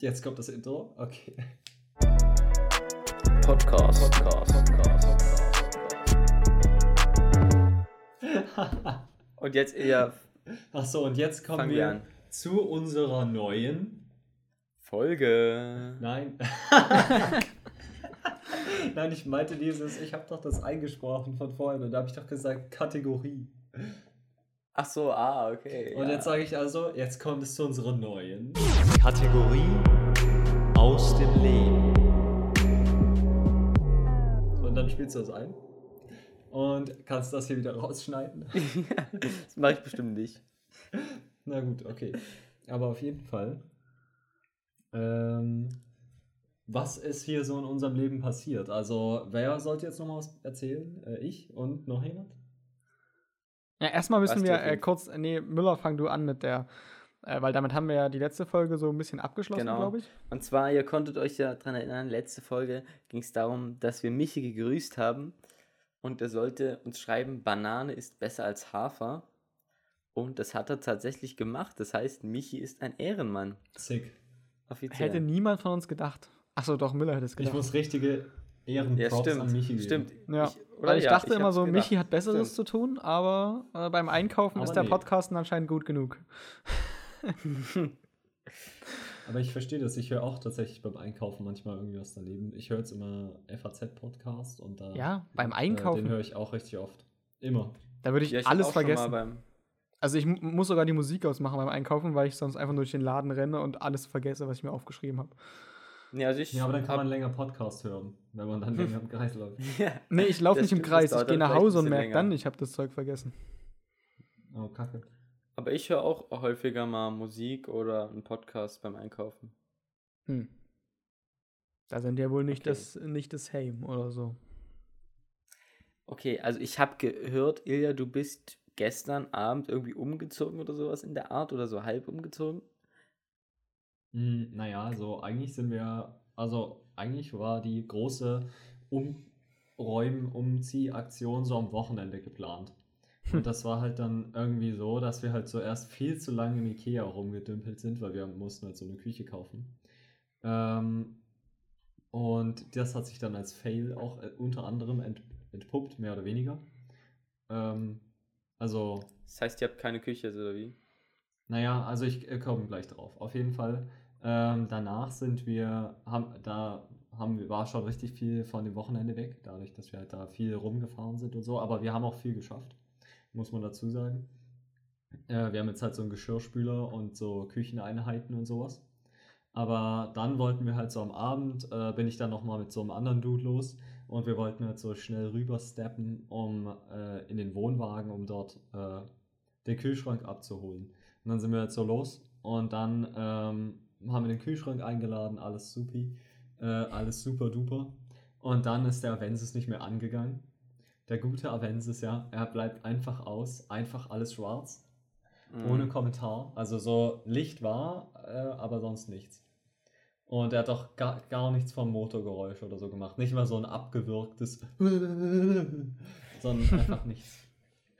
[0.00, 0.94] Jetzt kommt das Intro.
[0.96, 1.36] Okay.
[3.42, 4.10] Podcast.
[4.10, 4.64] Podcast.
[4.64, 5.42] Podcast.
[9.36, 10.14] Und jetzt eher
[10.72, 12.00] Achso, und jetzt kommen Fangen wir, wir an.
[12.30, 14.06] zu unserer neuen.
[14.78, 15.98] Folge.
[16.00, 16.38] Nein.
[18.94, 22.14] Nein, ich meinte dieses, ich habe doch das eingesprochen von vorhin und da habe ich
[22.14, 23.46] doch gesagt Kategorie.
[24.72, 25.94] Ach so, ah, okay.
[25.96, 26.14] Und ja.
[26.14, 28.52] jetzt sage ich also, jetzt kommt es zu unserer neuen
[29.02, 29.68] Kategorie
[30.78, 31.92] aus dem Leben.
[34.62, 35.52] Und dann spielst du das ein
[36.50, 38.46] und kannst das hier wieder rausschneiden.
[39.12, 40.40] das mache ich bestimmt nicht.
[41.44, 42.12] Na gut, okay.
[42.68, 43.60] Aber auf jeden Fall.
[44.92, 45.68] Ähm,
[46.68, 48.70] was ist hier so in unserem Leben passiert?
[48.70, 51.02] Also, wer sollte jetzt nochmal was erzählen?
[51.04, 52.30] Äh, ich und noch jemand?
[53.80, 56.66] Ja, erstmal müssen wir äh, kurz, nee, Müller, fang du an mit der,
[57.22, 59.78] äh, weil damit haben wir ja die letzte Folge so ein bisschen abgeschlossen, Genau.
[59.78, 60.10] glaube ich.
[60.30, 64.10] Und zwar, ihr konntet euch ja daran erinnern, letzte Folge ging es darum, dass wir
[64.10, 65.32] Michi gegrüßt haben.
[66.02, 69.22] Und er sollte uns schreiben, Banane ist besser als Hafer.
[70.14, 71.78] Und das hat er tatsächlich gemacht.
[71.78, 73.56] Das heißt, Michi ist ein Ehrenmann.
[73.76, 74.12] Sick.
[74.68, 75.08] Offiziell.
[75.08, 76.30] Hätte niemand von uns gedacht.
[76.54, 77.54] Achso, doch, Müller hätte es Ich gedacht.
[77.54, 78.26] muss richtige
[78.66, 79.40] Ehrenprops ja, stimmt.
[79.40, 79.80] an Michi geben.
[79.82, 80.12] Stimmt.
[80.28, 81.84] ja, Ich- oder weil ich ja, dachte immer hab's so, gedacht.
[81.84, 82.68] Michi hat Besseres Stimmt.
[82.68, 84.88] zu tun, aber äh, beim Einkaufen Aber ist der nee.
[84.88, 86.18] Podcast anscheinend gut genug.
[89.28, 89.96] Aber ich verstehe das.
[89.96, 92.52] Ich höre auch tatsächlich beim Einkaufen manchmal irgendwie was daneben.
[92.56, 94.92] Ich höre jetzt immer FAZ-Podcast und da.
[94.94, 96.02] Ja, beim Äh, Einkaufen.
[96.04, 97.04] den höre ich auch richtig oft.
[97.38, 97.72] Immer.
[98.02, 99.10] Da würde ich, Ja, ich alles auch schon mal vergessen.
[99.12, 99.36] Beim,
[100.00, 102.82] Also ich mu- muss sogar die Musik ausmachen beim Einkaufen, weil ich sonst einfach nur
[102.82, 105.30] durch den Laden renne und alles vergesse, was ich mir aufgeschrieben habe.
[106.12, 109.00] Nee, also ich Ja, aber dann kann man länger Podcast hören, wenn man dann länger
[109.00, 109.58] im Kreis läuft.
[109.78, 109.92] ja.
[110.08, 111.12] Nee, ich laufe nicht im Kreis.
[111.12, 112.14] Ich gehe nach Hause und merke länger.
[112.14, 113.32] dann, ich habe das Zeug vergessen.
[114.54, 115.02] Oh, kacke.
[115.56, 119.52] Aber ich höre auch häufiger mal Musik oder einen Podcast beim Einkaufen.
[120.26, 120.48] Hm.
[121.88, 122.70] Da sind ja wohl nicht, Okay.
[122.70, 124.36] das, nicht das Heim oder so.
[126.06, 131.14] Okay, also ich habe gehört, Ilja, du bist gestern Abend irgendwie umgezogen oder sowas in
[131.14, 132.62] der Art oder so halb umgezogen.
[134.12, 138.48] Hm, naja, so eigentlich sind wir, also eigentlich war die große
[138.90, 142.72] Umräumen, Umziehaktion so am Wochenende geplant.
[143.32, 146.58] Und das war halt dann irgendwie so, dass wir halt so erst viel zu lange
[146.60, 149.78] im Ikea rumgedümpelt sind, weil wir mussten halt so eine Küche kaufen.
[150.44, 151.22] Ähm,
[152.12, 155.22] und das hat sich dann als Fail auch äh, unter anderem ent,
[155.52, 156.58] entpuppt, mehr oder weniger.
[157.50, 158.00] Ähm,
[158.58, 160.74] also Das heißt, ihr habt keine Küche, oder wie?
[161.48, 163.20] naja, also ich äh, komme gleich drauf.
[163.20, 163.88] Auf jeden Fall.
[164.22, 166.86] Ähm, danach sind wir, haben, da
[167.16, 170.26] haben wir, war schon richtig viel von dem Wochenende weg, dadurch, dass wir halt da
[170.26, 171.60] viel rumgefahren sind und so.
[171.60, 172.76] Aber wir haben auch viel geschafft,
[173.32, 174.28] muss man dazu sagen.
[175.28, 178.82] Äh, wir haben jetzt halt so einen Geschirrspüler und so Kücheneinheiten und sowas.
[179.52, 182.80] Aber dann wollten wir halt so am Abend, äh, bin ich dann nochmal mit so
[182.80, 183.76] einem anderen Dude los
[184.06, 189.00] und wir wollten halt so schnell rübersteppen, um äh, in den Wohnwagen, um dort äh,
[189.66, 190.92] den Kühlschrank abzuholen.
[191.24, 195.38] Und dann sind wir jetzt so los und dann ähm, haben wir den Kühlschrank eingeladen,
[195.38, 196.16] alles supi,
[196.60, 197.92] äh, alles super duper.
[198.40, 200.42] Und dann ist der Avensis nicht mehr angegangen.
[201.08, 204.86] Der gute Avensis, ja, er bleibt einfach aus, einfach alles schwarz,
[205.52, 205.88] ohne Mhm.
[205.88, 206.52] Kommentar.
[206.54, 209.44] Also so Licht war, äh, aber sonst nichts.
[210.26, 213.18] Und er hat auch gar, gar nichts vom Motorgeräusch oder so gemacht.
[213.18, 215.96] Nicht mal so ein abgewürgtes, sondern
[216.70, 217.38] einfach nichts.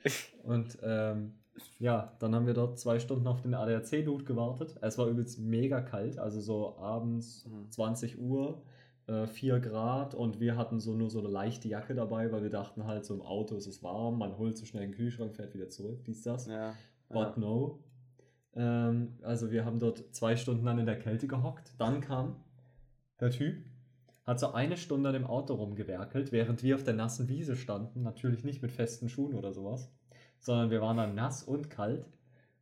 [0.44, 1.39] Und ähm,
[1.78, 4.76] ja, dann haben wir dort zwei Stunden auf den ADAC-Dude gewartet.
[4.80, 7.70] Es war übelst mega kalt, also so abends Mhm.
[7.70, 8.62] 20 Uhr,
[9.06, 12.50] äh, 4 Grad und wir hatten so nur so eine leichte Jacke dabei, weil wir
[12.50, 15.54] dachten halt, so im Auto ist es warm, man holt so schnell den Kühlschrank, fährt
[15.54, 16.46] wieder zurück, dies, das.
[16.46, 16.74] Ja.
[17.08, 17.80] But no.
[18.54, 21.74] Ähm, also wir haben dort zwei Stunden dann in der Kälte gehockt.
[21.78, 22.36] Dann kam
[23.20, 23.64] der Typ,
[24.24, 28.02] hat so eine Stunde an dem Auto rumgewerkelt, während wir auf der nassen Wiese standen.
[28.02, 29.92] Natürlich nicht mit festen Schuhen oder sowas,
[30.40, 32.06] sondern wir waren dann nass und kalt.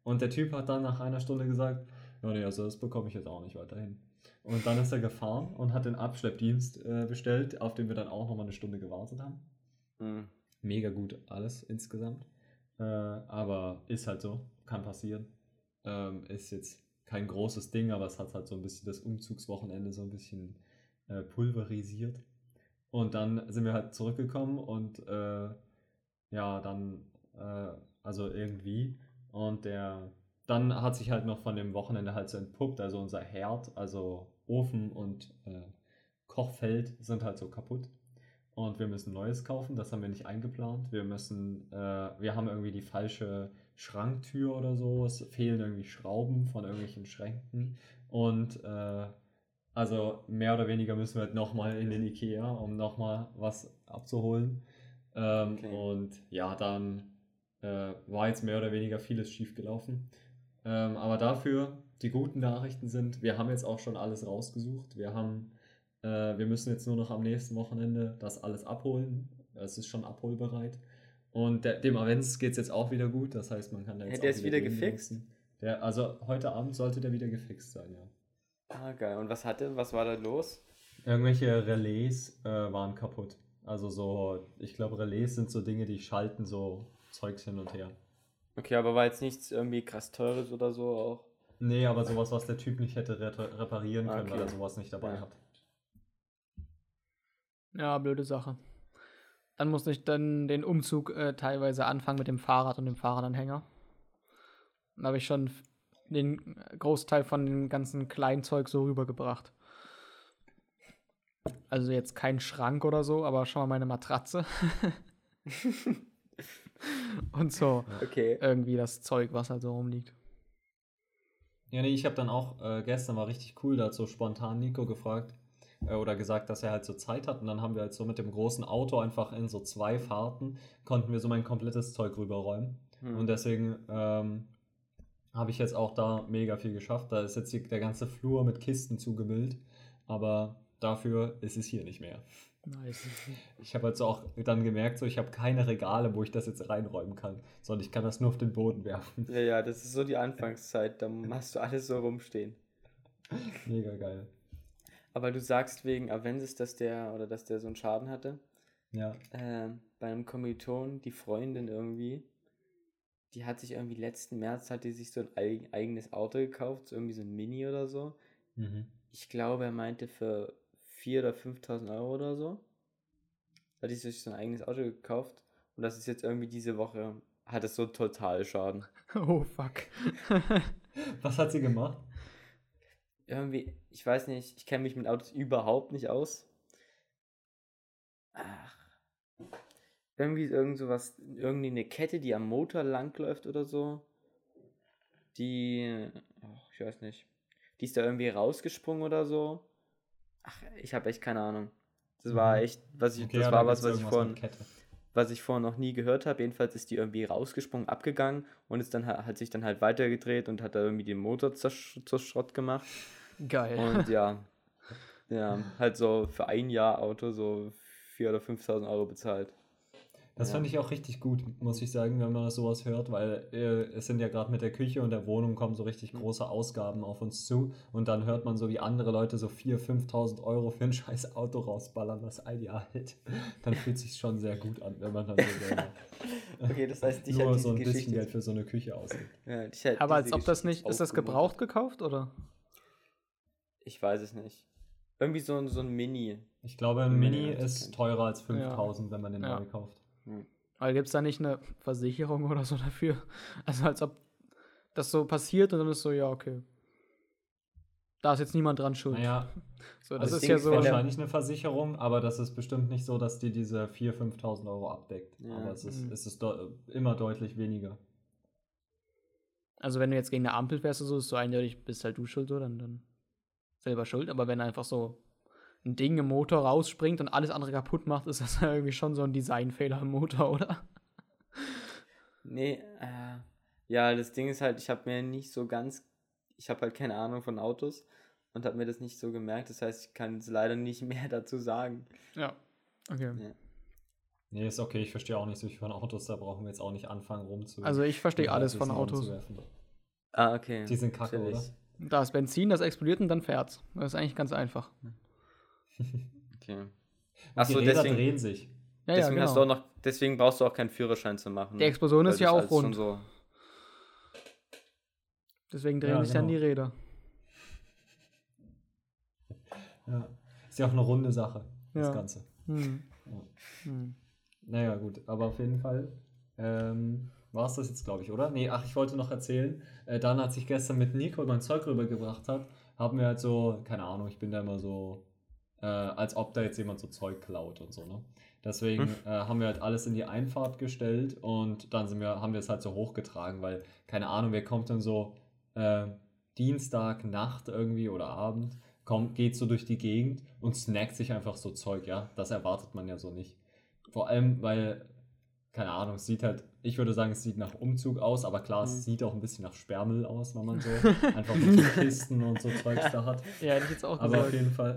[0.04, 1.86] Und der Typ hat dann nach einer Stunde gesagt,
[2.22, 3.98] ja nee, also das bekomme ich jetzt auch nicht weiterhin.
[4.42, 8.08] Und dann ist er gefahren und hat den Abschleppdienst äh, bestellt, auf den wir dann
[8.08, 9.40] auch nochmal eine Stunde gewartet haben
[10.00, 10.28] Mhm.
[10.62, 12.24] mega gut alles insgesamt.
[12.78, 15.26] Äh, aber ist halt so, kann passieren.
[15.84, 19.92] Ähm, ist jetzt kein großes Ding, aber es hat halt so ein bisschen das Umzugswochenende
[19.92, 20.56] so ein bisschen
[21.08, 22.20] äh, pulverisiert.
[22.90, 25.48] Und dann sind wir halt zurückgekommen und äh,
[26.30, 27.07] ja, dann,
[27.38, 27.68] äh,
[28.02, 28.98] also irgendwie.
[29.32, 30.12] Und der,
[30.46, 34.32] dann hat sich halt noch von dem Wochenende halt so entpuppt, also unser Herd, also
[34.46, 35.62] Ofen und äh,
[36.26, 37.90] Kochfeld sind halt so kaputt
[38.54, 39.76] und wir müssen Neues kaufen.
[39.76, 40.92] Das haben wir nicht eingeplant.
[40.92, 41.76] Wir müssen, äh,
[42.20, 45.04] wir haben irgendwie die falsche Schranktür oder so.
[45.06, 47.76] Es fehlen irgendwie Schrauben von irgendwelchen Schränken
[48.08, 49.06] und äh,
[49.74, 54.62] Also mehr oder weniger müssen wir halt nochmal in den Ikea, um nochmal was abzuholen.
[55.14, 55.68] Ähm, Okay.
[55.68, 57.02] Und ja, dann
[57.62, 60.10] äh, war jetzt mehr oder weniger vieles schief gelaufen.
[60.64, 64.96] Ähm, aber dafür, die guten Nachrichten sind, wir haben jetzt auch schon alles rausgesucht.
[64.96, 65.52] Wir haben,
[66.02, 66.08] äh,
[66.38, 69.28] wir müssen jetzt nur noch am nächsten Wochenende das alles abholen.
[69.54, 70.78] Es ist schon abholbereit.
[71.30, 73.34] Und der, dem Avens geht es jetzt auch wieder gut.
[73.34, 75.10] Das heißt, man kann da Ja, jetzt der auch ist wieder gehen gefixt?
[75.12, 75.34] lassen.
[75.60, 78.08] Der, also heute Abend sollte der wieder gefixt sein, ja.
[78.70, 79.16] Ah, geil.
[79.18, 80.64] Und was hatte, was war da los?
[81.04, 83.36] Irgendwelche Relais äh, waren kaputt.
[83.68, 87.90] Also so, ich glaube, Relais sind so Dinge, die schalten so Zeugs hin und her.
[88.56, 91.24] Okay, aber war jetzt nichts irgendwie krass teures oder so auch?
[91.60, 94.30] Nee, aber sowas, was der Typ nicht hätte re reparieren können, Okay.
[94.30, 95.20] weil er sowas nicht dabei Ja.
[95.20, 95.36] hat.
[97.74, 98.56] Ja, blöde Sache.
[99.56, 103.62] Dann musste ich dann den Umzug äh, teilweise anfangen mit dem Fahrrad und dem Fahrradanhänger.
[104.96, 105.50] Dann habe ich schon
[106.08, 109.52] den Großteil von dem ganzen Kleinzeug so rübergebracht.
[111.70, 114.44] Also jetzt kein Schrank oder so, aber schon mal meine Matratze.
[117.32, 118.38] und so Okay.
[118.40, 120.14] irgendwie das Zeug, was halt so rumliegt.
[121.70, 124.58] Ja, nee, ich habe dann auch, äh, gestern war richtig cool, da hat so spontan
[124.58, 125.34] Nico gefragt
[125.86, 128.06] äh, oder gesagt, dass er halt so Zeit hat und dann haben wir halt so
[128.06, 132.16] mit dem großen Auto einfach in so zwei Fahrten, konnten wir so mein komplettes Zeug
[132.16, 132.78] rüberräumen.
[133.00, 133.18] Hm.
[133.18, 134.48] Und deswegen ähm,
[135.34, 137.12] habe ich jetzt auch da mega viel geschafft.
[137.12, 139.58] Da ist jetzt der ganze Flur mit Kisten zugemüllt,
[140.06, 142.22] aber dafür ist es hier nicht mehr.
[142.64, 143.06] Nice.
[143.62, 146.46] Ich habe halt so auch dann gemerkt, so ich habe keine Regale, wo ich das
[146.46, 149.26] jetzt reinräumen kann, sondern ich kann das nur auf den Boden werfen.
[149.30, 152.54] Ja, ja, das ist so die Anfangszeit, da hast du alles so rumstehen.
[153.66, 154.26] Mega geil.
[155.14, 158.38] Aber du sagst wegen Avensis, dass der oder dass der so einen Schaden hatte.
[158.90, 159.14] Ja.
[159.32, 162.22] äh, bei einem Kommiliton, die Freundin irgendwie,
[163.34, 166.88] die hat sich irgendwie letzten März, hat die sich so ein eig eigenes Auto gekauft,
[166.88, 168.16] so irgendwie so ein Mini oder so.
[168.56, 168.86] Mhm.
[169.12, 170.54] Ich glaube, er meinte für
[171.02, 172.60] 4.000 oder 5.000 Euro oder so.
[173.80, 175.42] Hat die sich so ein eigenes Auto gekauft
[175.76, 177.14] und das ist jetzt irgendwie diese Woche,
[177.46, 178.84] hat es so total Schaden.
[179.14, 179.84] Oh, fuck.
[181.22, 181.96] Was hat sie gemacht?
[183.26, 186.46] Irgendwie, ich weiß nicht, ich kenne mich mit Autos überhaupt nicht aus.
[188.34, 188.76] Ach.
[190.18, 194.04] Irgendwie irgend sowas, irgendwie eine Kette, die am Motor langläuft oder so.
[195.38, 196.10] Die,
[196.42, 197.26] ach, ich weiß nicht.
[197.80, 199.64] Die ist da irgendwie rausgesprungen oder so.
[200.48, 201.70] Ach, ich habe echt keine Ahnung.
[202.22, 202.62] Das war Mhm.
[202.62, 204.36] echt, was ich, Okay, das ja, war was, was ich vorhin,
[205.14, 206.42] was ich vorher noch nie gehört habe.
[206.42, 210.48] Jedenfalls ist die irgendwie rausgesprungen, abgegangen und ist dann ha- hat sich dann halt weitergedreht
[210.48, 212.88] und hat da irgendwie den Motor zur, zur Schrott gemacht.
[213.48, 213.80] Geil.
[213.80, 214.44] Und ja,
[215.30, 217.72] ja, halt so für ein Jahr Auto so
[218.16, 219.52] 4.000 oder 5.000 Euro bezahlt.
[220.38, 220.54] Das Ja.
[220.54, 224.06] fand ich auch richtig gut, muss ich sagen, wenn man sowas hört, weil äh, es
[224.06, 226.18] sind ja gerade mit der Küche und der Wohnung kommen so richtig Mhm.
[226.20, 229.78] große Ausgaben auf uns zu und dann hört man so, wie andere Leute so 4.000,
[230.08, 233.16] 5.000 Euro für ein scheiß Auto rausballern, das ein Jahr hält.
[233.62, 235.44] Dann fühlt sich schon sehr gut an, wenn man dann so
[236.70, 238.10] Okay, das heißt, dich nur so ein bisschen Geschichte.
[238.12, 239.38] Geld für so eine Küche ausgibt.
[239.46, 239.68] Ja,
[239.98, 242.30] Aber als ob das nicht, ist das gebraucht gekauft oder?
[243.84, 244.64] Ich weiß es nicht.
[245.20, 246.38] Irgendwie so, ein- so ein Mini.
[246.62, 249.58] Ich glaube, ein Ja, Mini ist teurer als 5.000, wenn man den Ja.
[249.58, 249.96] neu kauft.
[250.78, 253.16] Weil gibt es da nicht eine Versicherung oder so dafür?
[253.66, 254.16] Also als ob
[254.94, 256.62] das so passiert und dann ist so, ja, okay.
[258.22, 259.16] Da ist jetzt niemand dran schuld.
[259.16, 259.48] Naja,
[260.02, 260.72] so, das also ist ja so.
[260.72, 264.90] wahrscheinlich eine Versicherung, aber das ist bestimmt nicht so, dass die diese 4.000, 5.000 Euro
[264.90, 265.36] abdeckt.
[265.40, 265.56] Ja.
[265.56, 266.12] Aber es ist, Mhm.
[266.12, 267.96] es ist deu- immer deutlich weniger.
[269.76, 272.18] Also wenn du jetzt gegen eine Ampel fährst, oder so ist so eindeutig, bist halt
[272.18, 273.02] du schuld, so, dann, dann
[273.78, 274.28] selber schuld.
[274.28, 275.22] Aber wenn einfach so
[275.88, 279.14] ein Ding im Motor rausspringt und alles andere kaputt macht, ist das ja irgendwie schon
[279.14, 280.86] so ein Designfehler im Motor, oder?
[282.44, 283.38] Nee, äh,
[283.88, 286.04] ja, das Ding ist halt, ich habe mir nicht so ganz,
[286.56, 288.06] ich habe halt keine Ahnung von Autos
[288.52, 289.70] und habe mir das nicht so gemerkt.
[289.70, 292.06] Das heißt, ich kann jetzt leider nicht mehr dazu sagen.
[292.34, 292.54] Ja.
[293.10, 293.32] Okay.
[293.38, 293.54] Ja.
[294.50, 296.80] Nee, ist okay, ich verstehe auch nicht so viel von Autos, da brauchen wir jetzt
[296.80, 297.82] auch nicht anfangen rumzu.
[297.82, 299.30] Also ich verstehe alles von Autos.
[300.32, 300.86] Ah, okay.
[300.86, 301.54] Die sind kacke, chillig.
[301.54, 301.64] oder?
[301.98, 303.82] Da ist Benzin, das explodiert und dann fährt's.
[303.94, 304.90] Das ist eigentlich ganz einfach.
[306.56, 306.84] Okay.
[307.54, 308.68] Achso, die Räder deswegen, drehen sich.
[309.06, 309.74] Ja, deswegen, ja, hast du genau.
[309.74, 311.78] auch noch, deswegen brauchst du auch keinen Führerschein zu machen.
[311.78, 312.94] Die Explosion weil ist ja das auch rund.
[312.94, 313.18] So,
[315.72, 316.58] Deswegen drehen Ja, sich dann genau.
[316.58, 316.92] die Räder.
[320.06, 320.28] Ja.
[320.68, 322.12] Ist ja auch eine runde Sache, das.
[322.12, 322.44] Ganze.
[322.66, 323.02] Hm.
[323.26, 323.42] Ja.
[323.84, 324.14] Hm.
[324.66, 326.12] Naja, gut, aber auf jeden Fall
[326.56, 328.50] ähm, war es das jetzt, glaube ich, oder?
[328.50, 329.82] Nee, ach, ich wollte noch erzählen.
[330.06, 333.82] Äh, dann, als ich gestern mit Nico mein Zeug rübergebracht habe, haben wir halt so,
[333.84, 335.26] keine Ahnung, ich bin da immer so,
[335.82, 338.20] äh, als ob da jetzt jemand so Zeug klaut und so, ne?
[338.64, 339.14] Deswegen Hm.
[339.24, 342.60] äh, haben wir halt alles in die Einfahrt gestellt und dann sind wir, haben wir
[342.60, 345.34] es halt so hochgetragen, weil, keine Ahnung, wer kommt dann so
[345.74, 346.06] äh,
[346.58, 351.54] Dienstag, Nacht irgendwie oder Abend, kommt, geht so durch die Gegend und snackt sich einfach
[351.54, 352.30] so Zeug, ja.
[352.34, 353.56] Das erwartet man ja so nicht.
[354.10, 355.06] Vor allem, weil,
[355.72, 358.82] keine Ahnung, es sieht halt, ich würde sagen, es sieht nach Umzug aus, aber klar,
[358.84, 359.00] es Mhm.
[359.02, 360.88] sieht auch ein bisschen nach Sperrmüll aus, wenn man so
[361.36, 363.42] einfach so Kisten und so Zeugs da hat.
[363.60, 364.52] Ja, hätte ich jetzt auch Aber auf gesagt.
[364.54, 364.96] jeden Fall.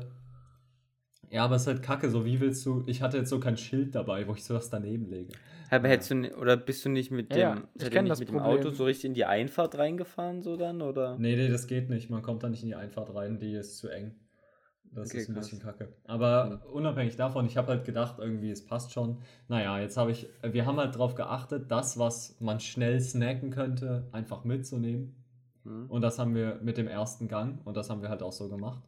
[1.31, 3.57] Ja, aber es ist halt kacke, so wie willst du, ich hatte jetzt so kein
[3.57, 5.33] Schild dabei, wo ich sowas daneben lege.
[5.69, 8.19] Aber hättest du, oder bist du nicht mit Ja, ja, dem, ich kenn nicht das
[8.19, 8.39] mit dem.
[8.39, 11.15] Auto so richtig in die Einfahrt reingefahren, so dann, oder?
[11.17, 12.09] Nee, nee, das geht nicht.
[12.09, 14.15] Man kommt da nicht in die Einfahrt rein, die ist zu eng.
[14.93, 15.47] Das Okay, ist ein krass.
[15.47, 15.93] bisschen kacke.
[16.05, 19.19] Aber unabhängig davon, ich habe halt gedacht, irgendwie, es passt schon.
[19.47, 24.07] Naja, jetzt habe ich, wir haben halt darauf geachtet, das, was man schnell snacken könnte,
[24.11, 25.15] einfach mitzunehmen.
[25.65, 25.85] Hm?
[25.87, 28.49] Und das haben wir mit dem ersten Gang und das haben wir halt auch so
[28.49, 28.83] gemacht.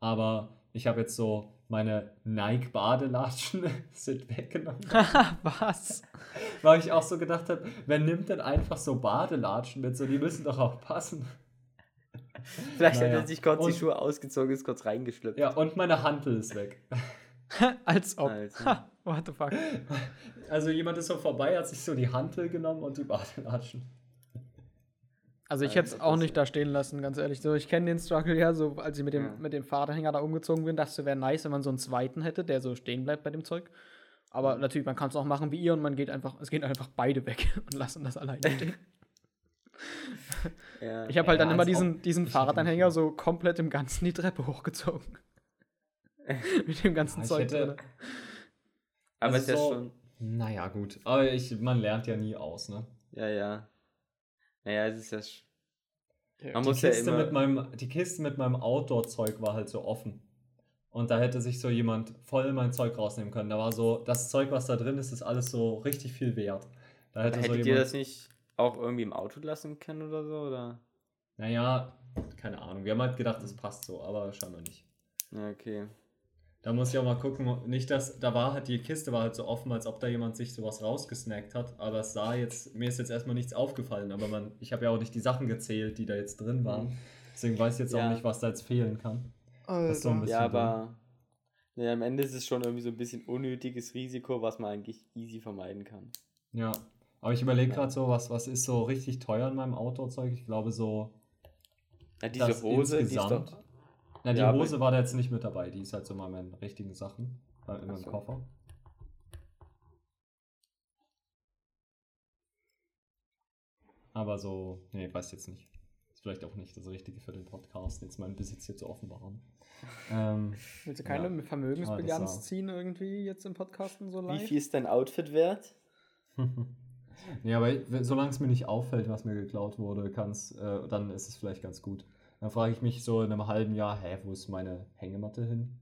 [0.00, 4.80] Aber ich habe jetzt so meine Nike-Badelatschen sind weggenommen.
[5.42, 6.02] Was?
[6.62, 9.96] Weil ich auch so gedacht habe, wer nimmt denn einfach so Badelatschen mit?
[9.96, 11.26] So, die müssen doch auch passen.
[12.76, 13.20] Vielleicht hat Naja.
[13.20, 15.38] er sich kurz die Und- Schuhe ausgezogen, ist kurz reingeschlüpft.
[15.38, 16.80] Ja, und meine Hantel ist weg.
[17.84, 18.30] Als ob.
[18.30, 18.64] Alter.
[18.64, 19.50] Ha, what the fuck?
[20.48, 23.82] Also jemand ist so vorbei, hat sich so die Hantel genommen und die Badelatschen.
[25.48, 27.40] Also ich hätte es auch nicht da stehen lassen, ganz ehrlich.
[27.40, 29.34] So, ich kenne den Struggle ja, so als ich mit dem, Ja.
[29.38, 32.44] mit dem Fahrradhänger da umgezogen bin, dachte wäre nice, wenn man so einen zweiten hätte,
[32.44, 33.70] der so stehen bleibt bei dem Zeug.
[34.30, 36.64] Aber natürlich, man kann es auch machen wie ihr und man geht einfach, es gehen
[36.64, 38.74] einfach beide weg und lassen das alleine stehen.
[40.80, 41.06] Ja.
[41.08, 43.68] Ich habe halt dann Ja, immer als ob- diesen, diesen ich Fahrradanhänger so komplett im
[43.70, 45.18] Ganzen die Treppe hochgezogen.
[46.66, 47.76] mit dem ganzen Ja, ich Zeug hätte- drin.
[49.20, 49.90] Aber Also ist ja so- schon.
[50.18, 50.98] Naja, gut.
[51.04, 52.86] Aber ich, man lernt ja nie aus, ne?
[53.12, 53.68] Ja, ja.
[54.66, 56.48] Naja, es ist ja.
[56.48, 56.52] Ja.
[56.54, 57.18] Man Die muss ja Kiste, immer.
[57.18, 60.20] mit meinem, die Kiste mit meinem Outdoor-Zeug war halt so offen.
[60.90, 63.48] Und da hätte sich so jemand voll mein Zeug rausnehmen können.
[63.48, 66.66] Da war so, das Zeug, was da drin ist, ist alles so richtig viel wert.
[67.12, 70.24] Da hätte so Hättet ihr jemand, das nicht auch irgendwie im Auto lassen können oder
[70.24, 70.40] so?
[70.40, 70.80] Oder?
[71.36, 71.96] naja,
[72.36, 72.84] keine Ahnung.
[72.84, 74.84] Wir haben halt gedacht, das passt so, aber scheinbar nicht.
[75.30, 75.86] Ja, okay.
[76.66, 79.36] Da muss ich auch mal gucken, nicht dass, da war halt, die Kiste war halt
[79.36, 82.88] so offen, als ob da jemand sich sowas rausgesnackt hat, aber es sah jetzt, mir
[82.88, 85.96] ist jetzt erstmal nichts aufgefallen, aber man, ich habe ja auch nicht die Sachen gezählt,
[85.96, 86.92] die da jetzt drin waren,
[87.32, 88.04] deswegen weiß ich jetzt Ja.
[88.04, 89.32] auch nicht, was da jetzt fehlen kann.
[89.94, 90.96] So Ja, aber.
[91.76, 95.04] Ja, am Ende ist es schon irgendwie so ein bisschen unnötiges Risiko, was man eigentlich
[95.14, 96.10] easy vermeiden kann.
[96.52, 96.72] Ja,
[97.20, 100.44] aber ich überlege gerade so, was, was ist so richtig teuer in meinem Outdoor-Zeug, ich
[100.44, 101.14] glaube so,
[102.20, 103.65] Ja, diese Hose, die ist insgesamt, doch.
[104.26, 106.28] Na, die Ja, Hose war da jetzt nicht mit dabei, die ist halt so mal
[106.28, 108.10] meinen richtigen Sachen, äh, in meinem so.
[108.10, 108.40] Koffer.
[114.12, 115.68] Aber so, nee, weiß jetzt nicht.
[116.10, 119.40] Ist vielleicht auch nicht das Richtige für den Podcast, jetzt meinen Besitz hier zu offenbaren.
[120.10, 120.54] Ähm,
[120.86, 121.42] Willst du keine Ja.
[121.42, 124.42] Vermögensbilanz ziehen irgendwie jetzt im Podcasten so Wie live?
[124.48, 125.74] viel ist dein Outfit wert?
[127.42, 131.28] nee, aber solange es mir nicht auffällt, was mir geklaut wurde, kann's, äh, dann ist
[131.28, 132.06] es vielleicht ganz gut.
[132.40, 135.80] Dann frage ich mich so in einem halben Jahr, hä, wo ist meine Hängematte hin?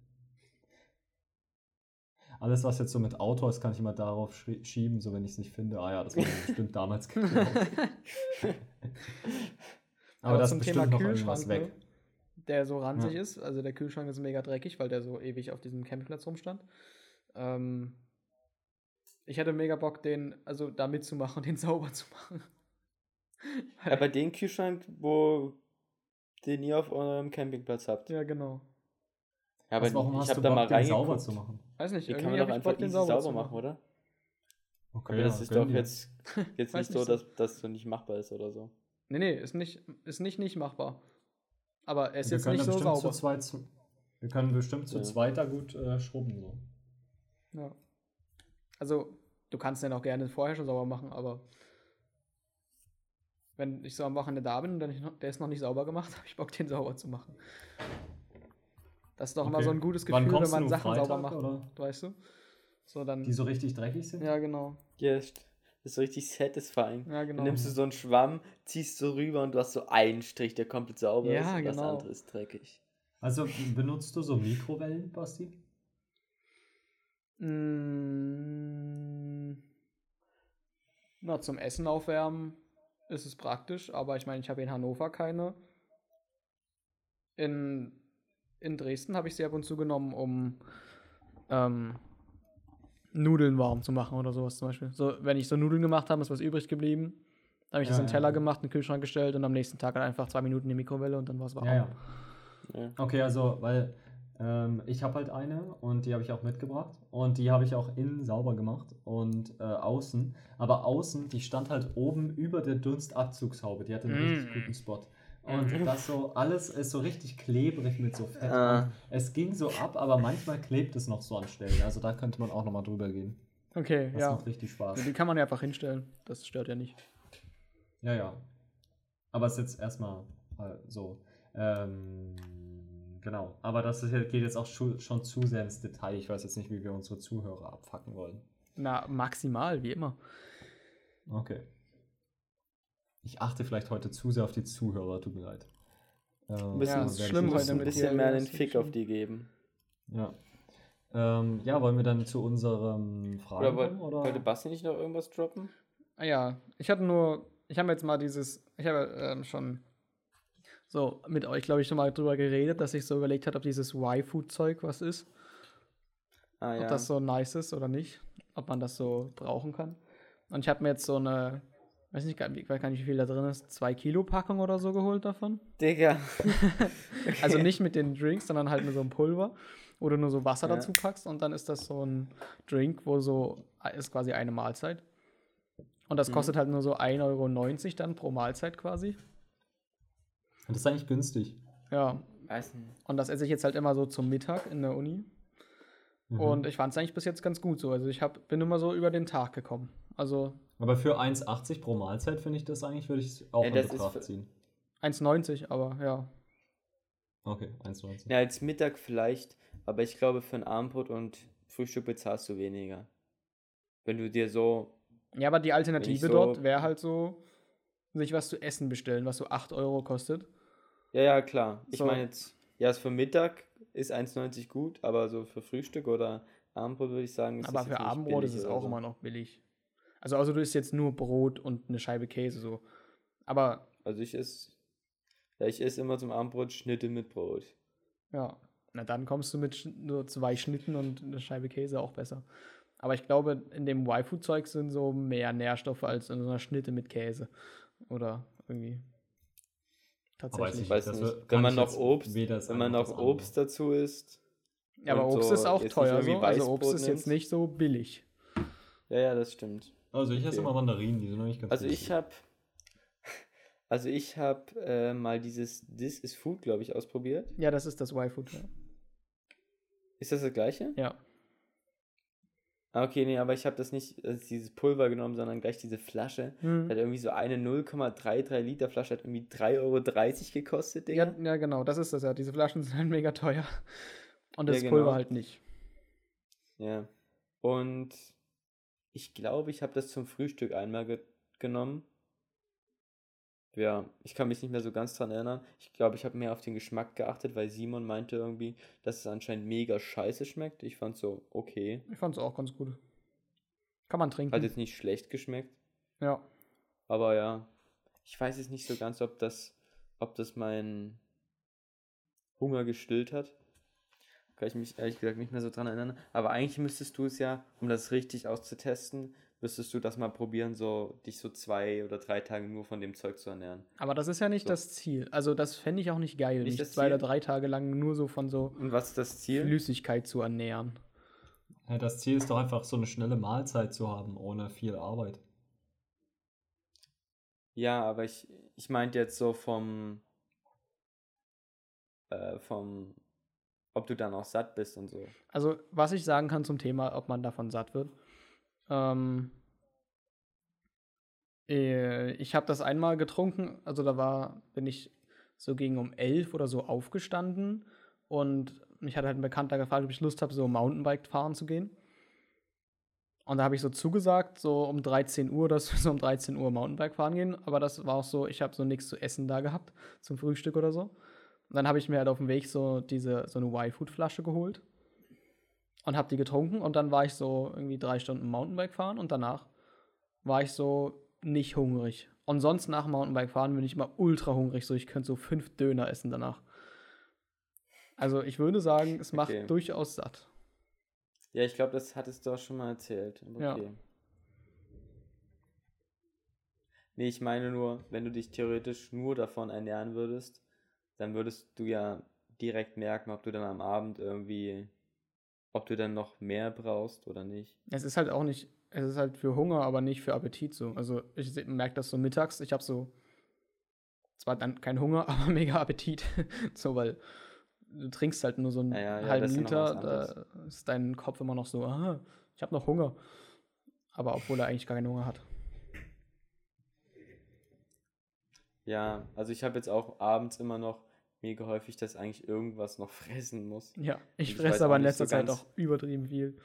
[2.40, 5.32] Alles, was jetzt so mit Auto ist, kann ich immer darauf schieben, so wenn ich
[5.32, 5.80] es nicht finde.
[5.80, 7.46] Ah ja, das wurde mir bestimmt damals geklaut.
[10.20, 11.62] Aber, das ist bestimmt noch irgendwas weg.
[11.62, 11.72] ne,
[12.48, 13.20] der so ranzig Ja.
[13.20, 13.38] ist.
[13.38, 16.62] Also der Kühlschrank ist mega dreckig, weil der so ewig auf diesem Campingplatz rumstand.
[17.34, 17.96] Ähm,
[19.26, 22.42] ich hätte mega Bock, den, also da mitzumachen und den sauber zu machen.
[23.84, 25.54] Aber den Kühlschrank, wo
[26.46, 28.10] den ihr auf eurem Campingplatz habt.
[28.10, 28.60] ja, genau.
[29.70, 31.58] Ja, aber warum ich hast habe du da Bock, mal den sauber zu machen?
[31.78, 33.78] Weiß nicht, Den kann man doch ich einfach Bock, den sauber, sauber, machen, oder?
[34.92, 36.10] Okay, Aber das ja, ist doch jetzt,
[36.56, 38.70] jetzt nicht so, dass das so nicht machbar ist oder so.
[39.08, 41.00] Nee, nee, ist nicht, ist nicht nicht machbar.
[41.86, 43.12] Aber er ist Wir jetzt nicht so bestimmt sauber.
[43.12, 43.68] Zu zweit zu,
[44.20, 45.02] wir können bestimmt zu Ja.
[45.02, 46.40] zweit da gut äh, schrubben.
[46.40, 46.58] So.
[47.52, 47.74] Ja.
[48.78, 49.18] Also,
[49.50, 51.40] du kannst den auch gerne vorher schon sauber machen, aber
[53.56, 55.60] wenn ich so am Wochenende da bin und dann ich noch, der ist noch nicht
[55.60, 57.34] sauber gemacht, habe ich Bock, den sauber zu machen.
[59.16, 59.64] Das ist doch immer Okay.
[59.64, 61.34] so ein gutes Gefühl, wenn man Sachen sauber Freitag, macht.
[61.34, 61.70] oder?
[61.76, 62.14] Weißt du?
[62.86, 63.24] So dann.
[63.24, 64.22] Die so richtig dreckig sind?
[64.22, 64.76] ja, genau.
[64.98, 65.32] Ja, das
[65.84, 67.06] ist so richtig satisfying.
[67.10, 67.38] Ja, genau.
[67.38, 70.54] Dann nimmst du so einen Schwamm, ziehst so rüber und du hast so einen Strich,
[70.54, 71.90] der komplett sauber Ja, ist und das genau.
[71.90, 72.80] andere ist dreckig.
[73.20, 75.52] Also benutzt du so Mikrowellen, Basti?
[77.38, 79.52] Mm,
[81.20, 82.54] na, zum Essen aufwärmen
[83.08, 85.54] ist es praktisch, aber ich meine, ich habe in Hannover keine.
[87.36, 87.92] In,
[88.60, 90.58] in Dresden habe ich sie ab und zu genommen, um
[91.50, 91.96] ähm,
[93.12, 94.92] Nudeln warm zu machen oder sowas zum Beispiel.
[94.92, 97.14] So, wenn ich so Nudeln gemacht habe, ist was übrig geblieben.
[97.70, 98.18] Dann habe ich das Ja, in den ja.
[98.18, 100.70] Teller gemacht, in den Kühlschrank gestellt und am nächsten Tag halt einfach zwei Minuten in
[100.70, 101.66] die Mikrowelle und dann war es warm.
[101.66, 101.88] Ja, ja.
[102.72, 102.90] Ja.
[102.96, 103.94] Okay, also, weil
[104.40, 107.74] ähm, ich habe halt eine und die habe ich auch mitgebracht und die habe ich
[107.74, 110.34] auch innen sauber gemacht und äh, außen.
[110.58, 113.84] Aber außen, die stand halt oben über der Dunstabzugshaube.
[113.84, 114.32] Die hatte einen Mm.
[114.34, 115.06] richtig guten Spot.
[115.44, 118.50] Und das so, alles ist so richtig klebrig mit so Fett.
[118.50, 118.84] Ah.
[118.84, 121.82] Und Es ging so ab, aber manchmal klebt es noch so an Stellen.
[121.84, 123.36] Also da könnte man auch nochmal drüber gehen.
[123.74, 124.30] Okay, Das ja.
[124.32, 125.04] macht richtig Spaß.
[125.04, 126.04] Die kann man ja einfach hinstellen.
[126.24, 126.96] Das stört ja nicht.
[128.00, 128.32] Ja, ja.
[129.32, 130.20] Aber es ist jetzt erstmal
[130.58, 131.18] äh, so.
[131.54, 132.34] Ähm,
[133.24, 133.58] genau.
[133.62, 136.14] Aber das ist, jetzt- geht jetzt auch schon zu sehr ins Detail.
[136.14, 138.40] Ich weiß jetzt nicht, wie wir unsere Zuhörer abfacken wollen.
[138.76, 140.16] Na, maximal, wie immer.
[141.30, 141.60] Okay.
[143.22, 145.66] Ich achte vielleicht heute zu sehr auf die Zuhörer, tut mir leid.
[146.48, 148.82] Ähm, Ein bisschen, Ja, schlimm heute ein bisschen mehr den Fick schlimm.
[148.82, 149.48] auf die geben.
[150.08, 150.34] Ja.
[151.14, 153.98] Ähm, ja, wollen wir dann zu unserem Fragen Oder, kommen?
[154.00, 154.24] wollte, Oder?
[154.24, 155.70] wollte Basti nicht noch irgendwas droppen?
[156.16, 159.80] Ah ja, ich hatte nur, ich habe jetzt mal dieses, ich habe ähm, schon
[160.94, 163.62] so mit euch, glaube ich, schon mal drüber geredet, dass ich so überlegt habe, ob
[163.64, 165.26] dieses Y-Food-Zeug was ist.
[166.60, 166.86] Ah ob ja.
[166.86, 168.22] das so nice ist oder nicht,
[168.54, 169.96] ob man das so brauchen kann.
[170.50, 171.62] Und ich habe mir jetzt so eine,
[172.12, 174.78] weiß nicht, ich weiß gar nicht, wie viel da drin ist, zwei Kilo Packung oder
[174.78, 175.58] so geholt davon.
[175.80, 176.16] Digga.
[177.42, 179.52] Also nicht mit den Drinks, sondern halt mit so einem Pulver,
[179.98, 180.76] wo du nur so Wasser Ja.
[180.76, 182.28] dazu packst und dann ist das so ein
[182.66, 183.64] Drink, wo so,
[183.96, 185.02] ist quasi eine Mahlzeit.
[186.08, 186.34] Und das Mhm.
[186.34, 189.16] kostet halt nur so 1,90 Euro dann pro Mahlzeit quasi.
[190.66, 191.56] Das ist eigentlich günstig.
[191.90, 192.90] Ja, Weiß nicht.
[193.08, 195.24] und das esse ich jetzt halt immer so zum Mittag in der Uni.
[196.28, 196.40] Mhm.
[196.40, 197.90] Und ich fand es eigentlich bis jetzt ganz gut so.
[197.90, 199.90] Also ich hab, bin immer so über den Tag gekommen.
[200.16, 203.68] Also Aber für 1,80 pro Mahlzeit finde ich das eigentlich, würde ich es auch Ja,
[203.68, 204.48] in Betracht ziehen.
[205.02, 206.28] 1,90, aber ja.
[207.44, 208.30] Okay, 1,90.
[208.30, 211.36] Ja, als Mittag vielleicht, aber ich glaube, für ein Abendbrot und
[211.68, 213.06] Frühstück bezahlst du weniger.
[214.04, 214.94] Wenn du dir so.
[215.36, 217.44] Ja, aber die Alternative so- dort wäre halt so,
[218.14, 220.46] sich was zu essen bestellen, was so 8 Euro kostet.
[221.14, 221.86] Ja, ja, klar.
[221.90, 222.06] Ich So.
[222.06, 226.44] meine jetzt, ja, für Mittag ist 1,90 gut, aber so für Frühstück oder
[226.74, 228.88] Abendbrot würde ich sagen, ist aber für Abendbrot ist es auch so.
[228.88, 229.62] immer noch billig.
[230.20, 232.82] Also, also du isst jetzt nur Brot und eine Scheibe Käse so.
[233.46, 234.72] Aber Also ich esse.
[235.60, 237.62] Ja, ich esse immer zum Abendbrot Schnitte mit Brot.
[238.32, 238.56] ja,
[238.92, 242.42] na dann kommst du mit nur zwei Schnitten und eine Scheibe Käse auch besser.
[242.98, 246.90] Aber ich glaube, in dem Y-Food-Zeug sind so mehr Nährstoffe als in so einer Schnitte
[246.90, 247.48] mit Käse.
[248.08, 248.98] Oder irgendwie.
[250.52, 250.82] Weiß Tatsächlich.
[250.84, 251.36] ich Weiß nicht.
[251.48, 253.26] wenn man noch Obst, wenn man noch andere.
[253.26, 254.40] Obst dazu isst.
[255.04, 256.22] Ja, aber Obst so ist auch teuer.
[256.22, 256.38] So.
[256.38, 258.24] Also Obst ist jetzt nicht so billig.
[259.08, 259.92] Ja, ja, das stimmt.
[260.12, 260.58] Also ich esse Okay.
[260.60, 262.28] immer Mandarinen, die sind noch nicht ganz Also ich habe
[263.88, 267.48] also ich habe äh, mal dieses This is Food, glaube ich, ausprobiert.
[267.56, 268.52] Ja, das ist das Y-Food.
[268.52, 268.60] Ja.
[270.20, 270.92] Ist das das gleiche?
[270.96, 271.14] ja.
[272.94, 275.98] Ah, okay, nee, aber ich habe das nicht äh, dieses Pulver genommen, sondern gleich diese
[275.98, 276.54] Flasche.
[276.60, 276.88] Hm.
[276.88, 280.00] Hat irgendwie so eine 0,33 Liter Flasche, hat irgendwie 3,30 Euro
[280.52, 281.24] gekostet, Digga.
[281.24, 282.32] Ja, ja, genau, das ist das ja.
[282.34, 283.66] Diese Flaschen sind halt mega teuer.
[284.56, 284.94] Und Ja, das genau.
[284.94, 285.60] Pulver halt nicht.
[286.78, 287.08] Ja.
[287.62, 288.14] Und
[289.12, 291.18] ich glaube, ich habe das zum Frühstück einmal ge
[291.58, 292.04] genommen.
[293.76, 295.64] Ja, ich kann mich nicht mehr so ganz dran erinnern.
[295.80, 299.26] Ich glaube, ich habe mehr auf den Geschmack geachtet, weil Simon meinte irgendwie, dass es
[299.26, 300.82] anscheinend mega scheiße schmeckt.
[300.82, 302.02] Ich fand so, okay.
[302.10, 302.96] Ich fand es auch ganz gut.
[304.08, 304.54] Kann man trinken.
[304.54, 305.74] Hat jetzt nicht schlecht geschmeckt.
[306.20, 306.40] ja.
[307.06, 307.68] Aber ja,
[308.24, 309.76] ich weiß jetzt nicht so ganz, ob das,
[310.20, 311.18] ob das meinen
[312.58, 313.52] Hunger gestillt hat.
[314.56, 316.16] Kann ich mich ehrlich gesagt nicht mehr so dran erinnern.
[316.32, 320.74] Aber eigentlich müsstest du es ja, um das richtig auszutesten, müsstest du das mal probieren,
[320.74, 323.82] so dich so zwei oder drei Tage nur von dem Zeug zu ernähren.
[323.96, 324.68] Aber das ist ja nicht So.
[324.68, 325.26] das Ziel.
[325.30, 327.26] Also, das fände ich auch nicht geil, Nicht das zwei oder Ziel?
[327.28, 329.62] drei Tage lang nur so von so Und was ist das Ziel?
[329.64, 330.98] Flüssigkeit zu ernähren.
[331.88, 335.40] Ja, das Ziel ist doch einfach so eine schnelle Mahlzeit zu haben, ohne viel Arbeit.
[337.74, 338.46] Ja, aber ich,
[338.76, 340.20] ich meinte jetzt so vom,
[342.28, 343.14] äh, vom,
[343.94, 345.26] ob du dann auch satt bist und so.
[345.48, 348.12] Also, was ich sagen kann zum Thema, ob man davon satt wird.
[348.90, 349.50] Ähm,
[351.68, 355.10] äh, ich habe das einmal getrunken, also da war, bin ich
[355.56, 357.84] so gegen um elf oder so aufgestanden
[358.28, 361.66] und mich hat halt ein Bekannter gefragt, ob ich Lust habe, so Mountainbike fahren zu
[361.66, 361.90] gehen.
[363.44, 366.56] Und da habe ich so zugesagt, so um 13 Uhr, dass wir so um 13
[366.56, 367.56] Uhr Mountainbike fahren gehen.
[367.66, 369.92] Aber das war auch so, ich habe so nichts zu essen da gehabt,
[370.22, 371.02] zum Frühstück oder so.
[371.02, 374.80] Und dann habe ich mir halt auf dem Weg so diese, so eine Y-Food-Flasche geholt
[376.04, 376.80] und habe die getrunken.
[376.80, 379.66] Und dann war ich so irgendwie drei Stunden Mountainbike fahren und danach
[380.42, 382.28] war ich so nicht hungrig.
[382.44, 385.74] Und sonst nach Mountainbike fahren bin ich immer ultra hungrig, so ich könnte so fünf
[385.76, 386.60] Döner essen danach.
[388.16, 389.66] Also ich würde sagen, es macht Okay.
[389.66, 390.48] durchaus satt.
[391.52, 393.42] Ja, ich glaube, das hattest du auch schon mal erzählt.
[393.42, 393.72] aber Ja.
[393.74, 393.90] Okay.
[397.16, 400.60] Nee, ich meine nur, wenn du dich theoretisch nur davon ernähren würdest,
[401.16, 402.22] dann würdest du ja
[402.60, 404.88] direkt merken, ob du dann am Abend irgendwie,
[405.74, 407.76] ob du dann noch mehr brauchst oder nicht.
[407.90, 410.92] Es ist halt auch nicht, es ist halt für Hunger, aber nicht für Appetit so.
[410.92, 413.12] Also ich merke das so mittags, ich habe so
[414.38, 416.24] zwar dann kein Hunger, aber mega Appetit.
[416.74, 417.18] so, weil
[417.90, 421.40] du trinkst halt nur so einen Ja, ja, ja, halben Liter, da ist dein Kopf
[421.40, 422.20] immer noch so, ah,
[422.54, 423.16] ich habe noch Hunger.
[424.12, 425.40] Aber obwohl er eigentlich gar keinen Hunger hat.
[428.84, 431.02] Ja, also ich habe jetzt auch abends immer noch
[431.44, 433.92] mega häufig, dass ich eigentlich irgendwas noch fressen muss.
[433.96, 436.56] Ja, ich Ich fresse aber in letzter so Zeit auch übertrieben viel.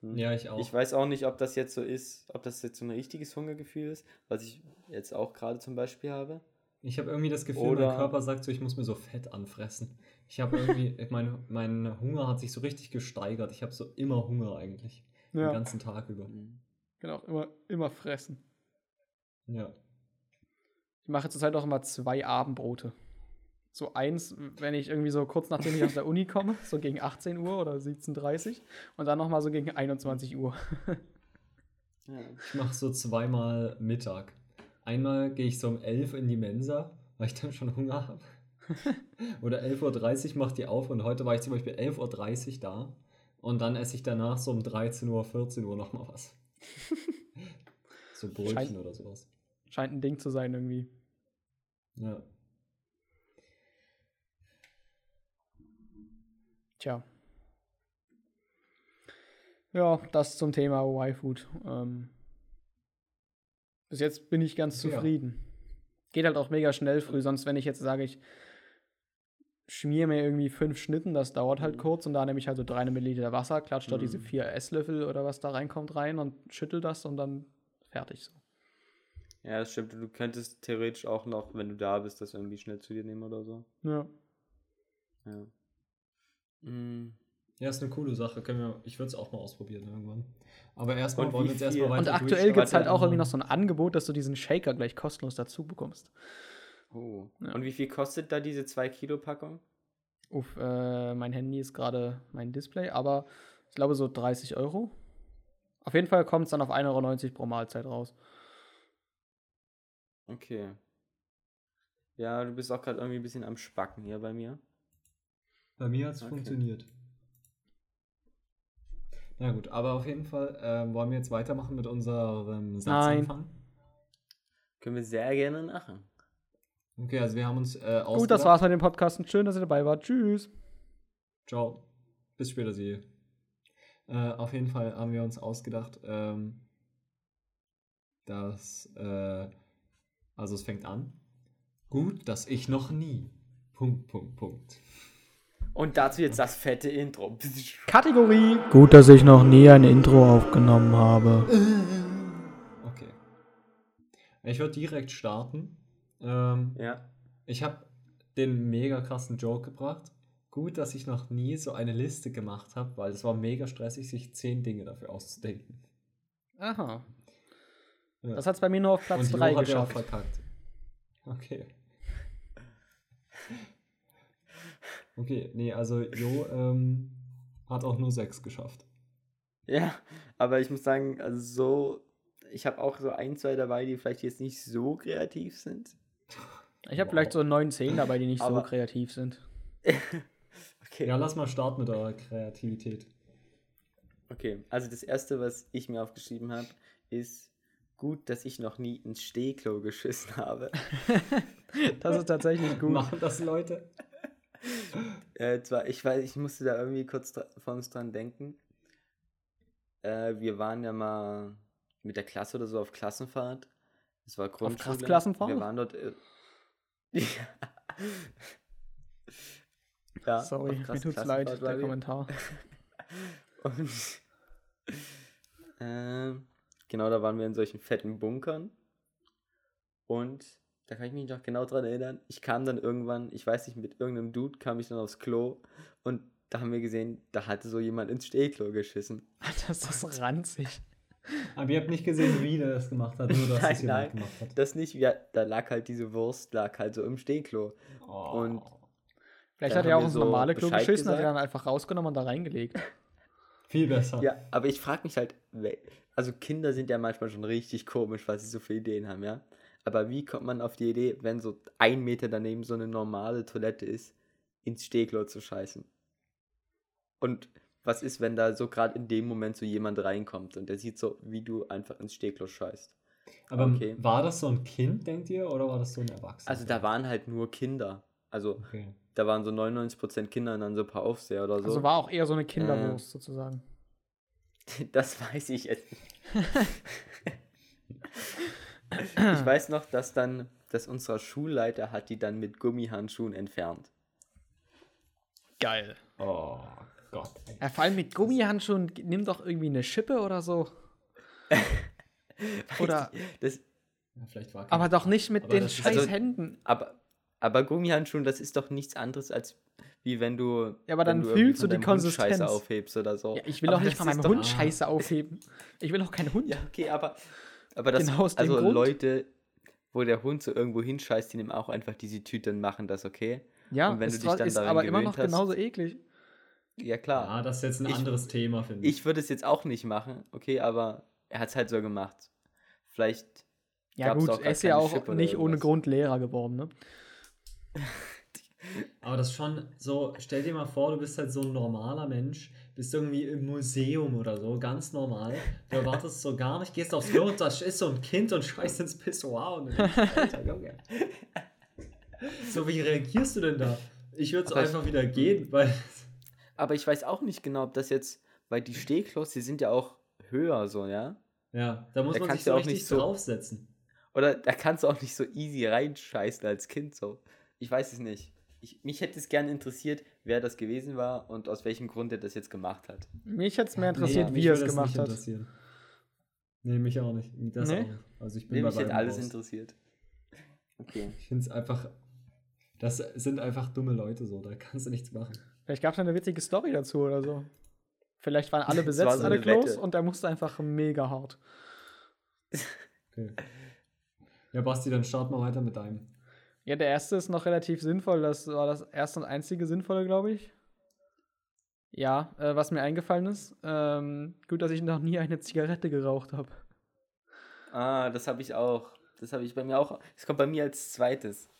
[0.00, 0.16] Hm.
[0.16, 0.58] Ja, ich auch.
[0.60, 3.34] Ich weiß auch nicht, ob das jetzt so ist, ob das jetzt so ein richtiges
[3.34, 6.40] Hungergefühl ist, was ich jetzt auch gerade zum Beispiel habe.
[6.82, 9.32] Ich habe irgendwie das Gefühl, Oder- mein Körper sagt so, ich muss mir so Fett
[9.32, 9.98] anfressen.
[10.28, 13.52] Ich habe irgendwie, ich mein, mein Hunger hat sich so richtig gesteigert.
[13.52, 15.04] Ich habe so immer Hunger eigentlich.
[15.32, 16.28] Den Ja, ganzen Tag über.
[16.98, 18.42] Genau, immer, immer fressen.
[19.46, 19.72] Ja.
[21.02, 22.92] Ich mache zurzeit auch immer zwei Abendbrote.
[23.72, 27.00] So eins, wenn ich irgendwie so kurz nachdem ich aus der Uni komme, so gegen
[27.00, 28.56] 18 Uhr oder 17.30 Uhr
[28.96, 30.54] und dann nochmal so gegen 21 Uhr.
[32.06, 32.18] Ja.
[32.48, 34.32] Ich mache so zweimal Mittag.
[34.84, 38.20] Einmal gehe ich so um 11 in die Mensa, weil ich dann schon Hunger habe.
[39.42, 42.96] Oder 11.30 Uhr macht die auf und heute war ich zum Beispiel 11.30 Uhr da.
[43.40, 46.34] Und dann esse ich danach so um 13 Uhr, 14 Uhr nochmal was.
[48.14, 49.28] so Brötchen Scheint- oder sowas.
[49.70, 50.90] Scheint ein Ding zu sein irgendwie.
[51.96, 52.22] Ja.
[56.80, 57.02] Tja.
[59.72, 61.46] Ja, das zum Thema Y-Food.
[61.64, 62.10] Ähm,
[63.88, 64.90] bis jetzt bin ich ganz Ja.
[64.90, 65.38] zufrieden.
[66.12, 68.18] Geht halt auch mega schnell früh, sonst wenn ich jetzt sage, ich
[69.68, 71.80] schmier mir irgendwie fünf Schnitten, das dauert halt Mhm.
[71.80, 74.22] kurz und da nehme ich halt so 300 Milliliter Wasser, klatscht dort diese Mhm.
[74.22, 77.44] vier Esslöffel oder was da reinkommt rein und schüttel das und dann
[77.90, 78.32] fertig so.
[79.44, 79.92] ja, das stimmt.
[79.92, 83.22] Du könntest theoretisch auch noch, wenn du da bist, das irgendwie schnell zu dir nehmen
[83.22, 83.64] oder so.
[83.84, 84.06] Ja.
[85.24, 85.46] Ja.
[86.62, 87.14] Hm.
[87.58, 88.42] Ja, ist eine coole Sache.
[88.42, 90.24] Können wir, ich würde es auch mal ausprobieren irgendwann.
[90.74, 93.18] Aber erstmal Und wollen wir jetzt erstmal weiter Und aktuell gibt es halt auch irgendwie
[93.18, 96.10] noch so ein Angebot, dass du diesen Shaker gleich kostenlos dazu bekommst.
[96.92, 97.28] Oh.
[97.40, 97.52] Ja.
[97.52, 99.60] Und wie viel kostet da diese 2 Kilo Packung?
[100.30, 103.26] Uff, äh, mein Handy ist gerade mein Display, aber
[103.68, 104.90] ich glaube so 30 Euro.
[105.84, 108.14] Auf jeden Fall kommt es dann auf 1,90 Euro pro Mahlzeit raus.
[110.28, 110.70] Okay.
[112.16, 114.58] Ja, du bist auch gerade irgendwie ein bisschen am Spacken hier bei mir.
[115.80, 116.28] Bei mir hat es Okay.
[116.28, 116.86] funktioniert.
[119.38, 123.48] Na gut, aber auf jeden Fall ähm, wollen wir jetzt weitermachen mit unserem Satzanfang.
[124.80, 126.04] Können wir sehr gerne machen.
[126.98, 129.26] Okay, also wir haben uns äh, Gut, das war's mit dem Podcast.
[129.30, 130.02] Schön, dass ihr dabei wart.
[130.02, 130.50] Tschüss.
[131.46, 131.88] Ciao.
[132.36, 133.02] Bis später, Sie.
[134.06, 136.60] Äh, auf jeden Fall haben wir uns ausgedacht, ähm,
[138.26, 139.48] dass, äh,
[140.36, 141.18] also es fängt an.
[141.88, 143.30] Gut, dass ich noch nie.
[143.72, 144.76] Punkt, Punkt, Punkt.
[145.74, 147.38] Und dazu jetzt das fette Intro.
[147.86, 148.58] Kategorie.
[148.70, 151.46] Gut, dass ich noch nie ein Intro aufgenommen habe.
[152.86, 153.06] Okay.
[154.42, 155.76] Ich würde direkt starten.
[156.20, 157.04] Ähm, Ja.
[157.46, 157.84] Ich habe
[158.36, 160.12] den mega krassen Joke gebracht.
[160.50, 164.08] Gut, dass ich noch nie so eine Liste gemacht habe, weil es war mega stressig,
[164.10, 165.80] sich zehn Dinge dafür auszudenken.
[166.58, 167.04] Aha.
[168.22, 168.34] Ja.
[168.34, 170.08] Das hat es bei mir nur auf Platz Und Jo 3 hat ja auch geschafft.
[170.08, 170.40] verkackt.
[171.24, 171.66] Okay.
[175.16, 177.10] Okay, nee, also Jo ähm,
[177.68, 178.86] hat auch nur sechs geschafft.
[179.66, 179.94] Ja,
[180.38, 182.04] aber ich muss sagen, also so,
[182.52, 185.90] ich habe auch so ein, zwei dabei, die vielleicht jetzt nicht so kreativ sind.
[186.90, 189.40] Ich habe vielleicht so 9, 10 dabei, die nicht so Aber- kreativ sind.
[190.92, 191.06] Okay.
[191.06, 193.06] Ja, lass mal starten mit eurer Kreativität.
[194.28, 196.66] Okay, also das erste, was ich mir aufgeschrieben habe,
[197.10, 197.52] ist
[197.96, 200.70] gut, dass ich noch nie ins Stehklo geschissen habe.
[202.00, 202.90] Das ist tatsächlich gut.
[202.90, 203.88] Machen das Leute?
[205.34, 208.60] Äh, zwar, ich weiß, ich musste da irgendwie kurz dra- von uns dran denken.
[210.02, 211.56] Äh, wir waren ja mal
[212.02, 213.66] mit der Klasse oder so auf Klassenfahrt.
[214.26, 214.84] Das war Grundschule.
[214.84, 215.48] Klassenklassenfahrt?
[215.50, 215.94] Wir waren dort.
[215.94, 216.12] Äh,
[220.26, 220.40] ja.
[220.40, 221.80] Sorry, auf mir tut's Klassenfahrt leid, der wir.
[221.80, 222.26] Kommentar.
[223.62, 223.90] Und
[225.80, 226.46] ähm,
[226.88, 228.70] genau, da waren wir in solchen fetten Bunkern.
[230.06, 230.59] Und
[230.90, 232.18] da kann ich mich noch genau dran erinnern.
[232.26, 235.60] Ich kam dann irgendwann, ich weiß nicht, mit irgendeinem Dude kam ich dann aufs Klo
[236.02, 239.22] und da haben wir gesehen, da hatte so jemand ins Stehklo geschissen.
[239.68, 240.82] Das ist ranzig.
[241.54, 244.00] Aber ihr habt nicht gesehen, wie der das gemacht hat, nur dass Nein, es jemand
[244.00, 244.10] nein.
[244.16, 244.48] gemacht hat.
[244.56, 247.72] Das nicht, ja, da lag halt diese Wurst, lag halt so im Stehklo.
[248.08, 248.40] Oh.
[248.40, 248.62] Und
[249.54, 251.36] Vielleicht hat er auch haben wir ins so normale Klo Bescheid geschissen, hat er gesagt.
[251.36, 252.76] dann einfach rausgenommen und da reingelegt.
[253.68, 254.20] Viel besser.
[254.24, 255.36] ja, aber ich frage mich halt,
[256.16, 259.40] also Kinder sind ja manchmal schon richtig komisch, was sie so für Ideen haben, ja.
[259.84, 263.46] Aber wie kommt man auf die Idee, wenn so ein Meter daneben so eine normale
[263.46, 264.14] Toilette ist,
[264.62, 265.84] ins Stehklo zu scheißen?
[267.18, 267.48] Und
[267.82, 270.98] was ist, wenn da so gerade in dem Moment so jemand reinkommt und der sieht
[270.98, 272.94] so, wie du einfach ins Stehklo scheißt?
[273.48, 273.96] Aber Okay.
[273.98, 276.50] war das so ein Kind, denkt ihr, oder war das so ein Erwachsener?
[276.50, 278.02] Also da waren halt nur Kinder.
[278.30, 278.94] Also Okay.
[279.14, 281.64] da waren so 99% Kinder und dann so ein paar Aufseher oder so.
[281.64, 283.62] Also war auch eher so eine Kinderwurst sozusagen.
[284.92, 286.12] Das weiß ich jetzt nicht.
[288.98, 293.90] ich weiß noch, dass dann, dass unser Schulleiter hat die dann mit Gummihandschuhen entfernt.
[295.60, 295.96] Geil.
[296.18, 296.58] Oh
[297.10, 297.30] Gott.
[297.60, 300.68] Ja, vor allem mit Gummihandschuhen, nimm doch irgendwie eine Schippe oder so.
[302.78, 303.56] Oder, Das,
[304.14, 306.58] Ja, vielleicht war kein- aber doch nicht mit den scheiß also- Händen.
[306.64, 307.00] aber,
[307.40, 309.58] aber Gummihandschuhen, das ist doch nichts anderes als
[310.02, 310.74] wie wenn du.
[310.86, 312.50] Ja, aber dann irgendwie fühlst du die deinem Hund Scheiße Konsistenz.
[312.50, 313.36] aufhebst oder so.
[313.36, 315.40] Ja, ich will Aber doch nicht von meinem doch- Hund Scheiße aufheben.
[315.80, 316.48] Ich will auch keinen Hund.
[316.48, 317.16] Ja, okay, aber,
[317.74, 318.74] aber das, Genau aus dem also Grund.
[318.74, 319.26] Leute,
[319.92, 323.04] wo der Hund so irgendwo hinscheißt, die nehmen auch einfach diese Tüte und machen das,
[323.04, 323.40] okay?
[323.70, 325.96] Ja, Und wenn ist, du dich dann ist aber immer noch hast- genauso eklig.
[326.76, 327.26] Ja, klar.
[327.26, 328.96] Ja, das ist jetzt ein Ich- anderes Thema, finde ich.
[328.98, 332.30] Ich würde es jetzt auch nicht machen, okay, aber er hat es halt so gemacht.
[332.88, 333.44] Vielleicht.
[333.96, 335.58] Ja gab's gut, er ist ja auch Schippe nicht ohne.
[335.58, 336.68] Grund Lehrer geworden, ne?
[339.00, 342.06] Aber das ist schon so, stell dir mal vor, du bist halt so ein normaler
[342.06, 345.34] Mensch, bist irgendwie im Museum oder so, ganz normal.
[345.68, 348.42] Du erwartest so gar nicht, gehst aufs Klo und da ist so ein Kind und
[348.42, 350.74] scheißt ins Pissoir und denkst, Alter, Junge.
[352.50, 353.76] So, wie reagierst du denn da?
[354.16, 355.72] Ich würde so Aber ich- einfach wieder gehen, weil.
[356.56, 358.22] Aber ich weiß auch nicht genau, ob das jetzt.
[358.48, 359.96] Weil die Stehklos, die sind ja auch
[360.30, 361.16] höher so, ja?
[361.52, 363.68] Ja, da muss Da man sich so auch richtig nicht so- draufsetzen.
[364.14, 367.20] Oder da kannst du auch nicht so easy reinscheißen als Kind so.
[367.58, 368.32] Ich weiß es nicht.
[368.62, 372.18] Ich, mich hätte es gerne interessiert, wer das gewesen war und aus welchem Grund er
[372.18, 373.08] das jetzt gemacht hat.
[373.24, 375.46] Mich hätte es mehr interessiert, Nee, wie er es gemacht nicht hat.
[376.62, 377.30] Nee, mich auch nicht.
[377.56, 377.80] Das Nee?
[377.80, 377.98] auch nicht.
[378.18, 379.24] Also ich bin Nee, bei mich hätte alles raus.
[379.24, 379.74] interessiert.
[380.76, 381.12] Okay.
[381.18, 381.88] Ich finde es einfach.
[382.78, 385.34] Das sind einfach dumme Leute so, da kannst du nichts machen.
[385.64, 387.44] Vielleicht gab es eine witzige Story dazu oder so.
[388.18, 389.80] Vielleicht waren alle war besetzt, so alle Wette.
[389.80, 391.38] und er musste einfach mega hart.
[393.12, 393.30] Okay.
[394.52, 396.06] Ja, Basti, dann starten wir weiter mit deinem.
[396.64, 398.22] Ja, der erste ist noch relativ sinnvoll.
[398.22, 400.52] Das war das erste und einzige sinnvolle, glaube ich.
[401.92, 403.56] Ja, äh, was mir eingefallen ist.
[403.62, 406.50] Ähm, gut, dass ich noch nie eine Zigarette geraucht habe.
[407.72, 408.92] Ah, das habe ich auch.
[409.18, 409.98] Das habe ich bei mir auch.
[410.16, 411.50] Es kommt bei mir als zweites.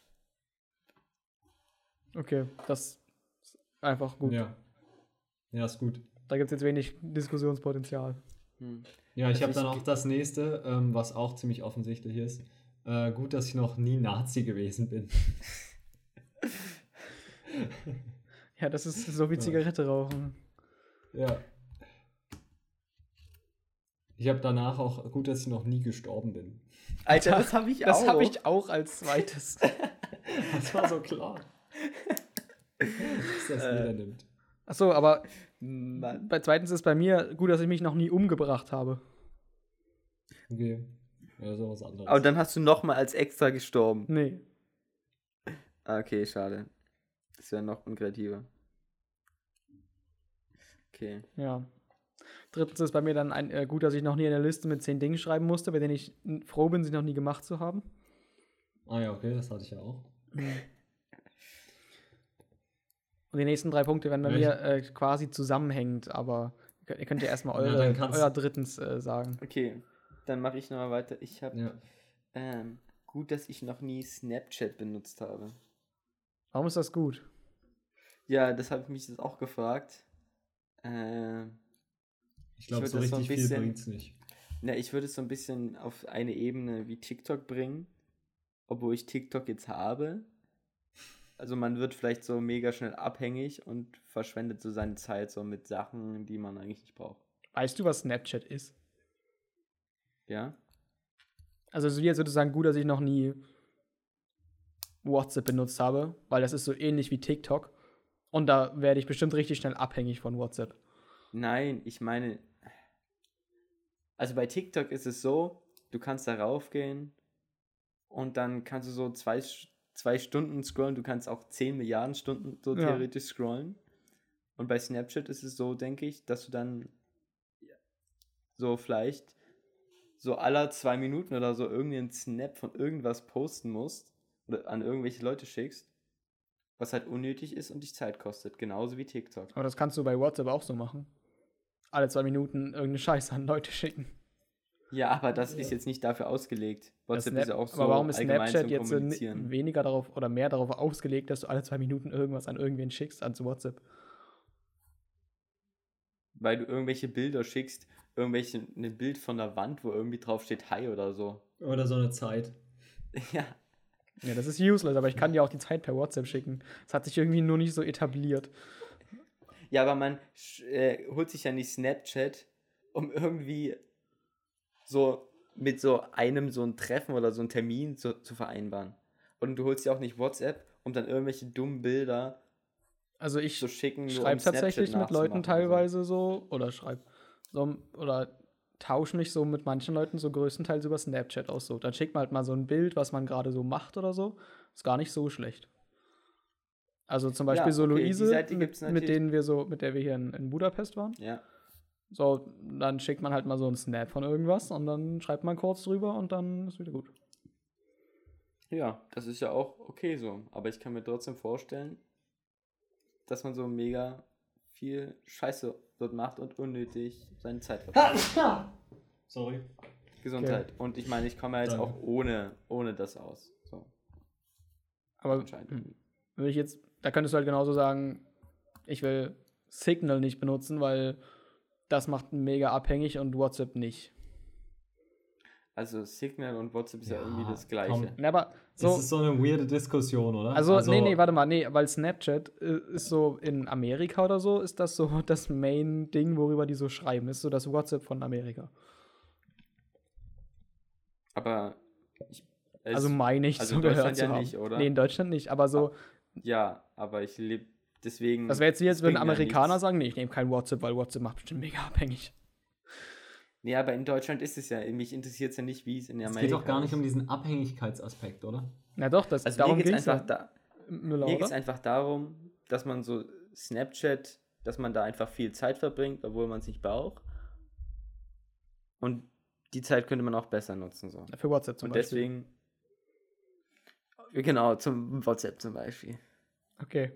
[2.17, 3.01] Okay, das
[3.43, 4.33] ist einfach gut.
[4.33, 4.55] Ja.
[5.53, 6.01] Ja, ist gut.
[6.29, 8.17] Da gibt es jetzt wenig Diskussionspotenzial.
[8.59, 8.83] Hm.
[9.15, 12.43] Ja, ich Also habe dann auch das nächste, ähm, was auch ziemlich offensichtlich ist.
[12.91, 15.09] Äh, gut, dass ich noch nie Nazi gewesen bin.
[18.59, 19.39] Ja, das ist so wie.
[19.39, 20.35] Zigarette rauchen.
[21.15, 21.39] Ja.
[24.19, 26.61] Ich habe danach auch gut, dass ich noch nie gestorben bin.
[27.07, 28.07] Alter, das habe ich Das auch.
[28.07, 29.59] habe ich auch als zweites.
[30.53, 31.41] Das war so klar.
[32.79, 32.89] dass
[33.49, 33.79] das Äh.
[33.79, 34.25] jeder nimmt.
[34.67, 35.25] Achso, aber
[35.59, 36.29] Mann.
[36.29, 39.01] bei zweitens ist bei mir gut, dass ich mich noch nie umgebracht habe.
[40.53, 40.85] Okay.
[41.41, 42.07] Ja, so was anderes.
[42.07, 44.05] Aber dann hast du nochmal als extra gestorben.
[44.09, 44.41] Nee.
[45.85, 46.67] Ah, okay, schade.
[47.37, 48.45] Das wäre noch unkreativer.
[50.93, 51.23] Okay.
[51.37, 51.65] Ja.
[52.53, 54.83] Drittens ist bei mir dann ein, äh, gut, dass ich noch nie eine Liste mit
[54.83, 56.13] zehn Dingen schreiben musste, bei denen ich
[56.47, 57.83] froh bin, sie noch nie gemacht zu haben.
[58.87, 60.05] ah ja, okay, das hatte ich ja auch.
[63.33, 64.47] Und die nächsten drei Punkte werden bei Welche?
[64.49, 66.53] mir äh, quasi zusammenhängend, aber
[66.89, 69.39] ihr könnt- ja erstmal Ja, eure, kannst- euer drittens äh, sagen.
[69.43, 69.81] Okay,
[70.31, 71.21] dann mache ich nochmal weiter.
[71.21, 71.79] Ich habe Ja.
[72.35, 75.53] ähm, gut, dass ich noch nie Snapchat benutzt habe.
[76.53, 77.29] Warum ist das gut?
[78.27, 80.05] Ja, das habe ich mich jetzt auch gefragt.
[80.85, 81.59] Ähm,
[82.59, 84.15] Ich glaube, so das so ein richtig viel bisschen- bringt's nicht.
[84.63, 87.87] na, ich würde es so ein bisschen auf eine Ebene wie TikTok bringen,
[88.69, 90.25] obwohl ich TikTok jetzt habe.
[91.39, 95.67] Also man wird vielleicht so mega schnell abhängig und verschwendet so seine Zeit so mit
[95.67, 97.21] Sachen, die man eigentlich nicht braucht.
[97.55, 98.75] Weißt du, was Snapchat ist?
[100.31, 100.55] Ja?
[101.73, 103.35] Also so jetzt würde ich sagen, gut, dass ich noch nie
[105.03, 107.73] WhatsApp benutzt habe, weil das ist so ähnlich wie TikTok.
[108.31, 110.77] Und da werde ich bestimmt richtig schnell abhängig von WhatsApp.
[111.33, 112.39] Nein, ich meine,
[114.17, 117.13] also bei TikTok ist es so, du kannst darauf gehen
[118.09, 119.43] und dann kannst du so zwei,
[119.95, 122.87] zwei Stunden scrollen, du kannst auch 10 Milliarden Stunden so Ja.
[122.87, 123.77] theoretisch scrollen.
[124.57, 126.89] Und bei Snapchat ist es so, denke ich, dass du dann
[127.61, 127.75] ja,
[128.59, 129.35] so vielleicht
[130.21, 134.13] so aller zwei Minuten oder so irgendeinen Snap von irgendwas posten musst
[134.47, 135.91] oder an irgendwelche Leute schickst,
[136.79, 139.49] was halt unnötig ist und dich Zeit kostet, genauso wie TikTok.
[139.55, 141.07] Aber das kannst du bei WhatsApp auch so machen.
[141.91, 144.07] Alle zwei Minuten irgendeine Scheiße an Leute schicken.
[144.93, 146.93] Ja, aber das ist jetzt nicht dafür ausgelegt.
[147.07, 150.49] WhatsApp Snap- ist ja auch so aber warum ist Snapchat jetzt weniger darauf oder mehr
[150.49, 153.81] darauf ausgelegt, dass du alle zwei Minuten irgendwas an irgendwen schickst als WhatsApp?
[156.41, 160.71] Weil du irgendwelche Bilder schickst, irgendwelche ein Bild von der Wand, wo irgendwie drauf steht
[160.71, 161.41] Hi oder so.
[161.61, 162.53] Oder so eine Zeit.
[163.33, 163.45] Ja.
[164.23, 166.61] Ja, das ist useless, aber ich kann dir auch die Zeit per WhatsApp schicken.
[166.85, 168.51] Das hat sich irgendwie nur nicht so etabliert.
[169.71, 170.19] Ja, aber man
[170.71, 172.47] äh, holt sich ja nicht Snapchat,
[172.93, 173.77] um irgendwie
[174.85, 178.95] so mit so einem so ein Treffen oder so einen Termin zu, zu vereinbaren.
[179.39, 182.43] Und du holst dir auch nicht WhatsApp, um dann irgendwelche dummen Bilder
[183.21, 185.43] Also ich um schreibe tatsächlich mit Leuten so.
[185.43, 186.99] teilweise so oder schreib
[187.53, 188.41] so oder
[188.79, 191.79] tausche mich so mit manchen Leuten so größtenteils über Snapchat aus so.
[191.79, 194.39] Dann schickt man halt mal so ein Bild, was man gerade so macht oder so.
[194.75, 195.69] Ist gar nicht so schlecht.
[197.07, 199.93] Also zum Beispiel Ja, so okay, die Luise, mit, mit denen wir so, mit der
[199.95, 201.13] wir hier in, in Budapest waren.
[201.19, 201.43] Ja.
[202.11, 205.57] So, dann schickt man halt mal so einen Snap von irgendwas und dann schreibt man
[205.57, 207.13] kurz drüber und dann ist wieder gut.
[208.71, 210.45] Ja, das ist ja auch okay so.
[210.53, 211.99] Aber ich kann mir trotzdem vorstellen,
[213.31, 214.25] dass man so mega
[214.73, 218.19] viel Scheiße dort macht und unnötig seine Zeit verbringt.
[219.29, 219.61] Sorry.
[220.23, 220.73] Gesundheit.
[220.79, 221.85] Und ich meine, ich komme ja jetzt Danke.
[221.87, 223.53] auch ohne, ohne das aus.
[223.63, 223.87] So,
[225.19, 225.71] Aber anscheinend.
[225.71, 225.95] hm,
[226.35, 228.27] würde ich jetzt, da könntest du halt genauso sagen,
[228.85, 229.37] ich will
[229.69, 231.17] Signal nicht benutzen, weil
[231.89, 234.13] das macht mega abhängig und WhatsApp nicht.
[235.75, 237.69] Also Signal und WhatsApp ist ja, Ja, irgendwie das komm.
[237.69, 238.13] Gleiche.
[238.21, 238.89] Ja, aber So.
[238.89, 240.51] Das ist so eine weirde Diskussion, oder?
[240.55, 244.61] also, nee, nee, warte mal, nee, weil Snapchat äh, ist so in Amerika oder so,
[244.61, 248.71] ist das so das Main-Ding, worüber die so schreiben, ist so das WhatsApp von Amerika.
[251.35, 251.77] Aber
[252.29, 252.43] ich,
[252.83, 254.41] es, also meine ich also so in gehört Deutschland zu ja haben.
[254.41, 254.79] nicht, oder?
[254.79, 255.93] Nee, in Deutschland nicht, aber so,
[256.35, 257.67] ja, aber ich lebe
[258.05, 258.49] deswegen.
[258.49, 260.97] das wäre jetzt wie, als es würden Amerikaner sagen, nee, ich nehme kein WhatsApp, weil
[260.97, 262.33] WhatsApp macht bestimmt mega abhängig.
[263.63, 264.81] Nee, aber in Deutschland ist es ja.
[264.91, 266.97] Mich interessiert es ja nicht, wie es in Es Amerika geht doch gar nicht ist.
[266.97, 268.71] um diesen Abhängigkeitsaspekt, oder?
[268.97, 270.49] Na doch, das, Also darum geht es es einfach, ja.
[270.49, 270.53] da,
[270.89, 271.39] Müller, mir oder?
[271.39, 276.47] geht's einfach darum, dass man so Snapchat, dass man da einfach viel Zeit verbringt, obwohl
[276.49, 277.23] man es nicht braucht.
[279.01, 279.31] Und
[279.75, 281.11] die Zeit könnte man auch besser nutzen.
[281.11, 281.27] So.
[281.37, 282.19] Für WhatsApp zum Und Beispiel.
[282.19, 282.47] deswegen.
[284.33, 286.19] Genau, zum WhatsApp zum Beispiel.
[286.83, 287.13] Okay.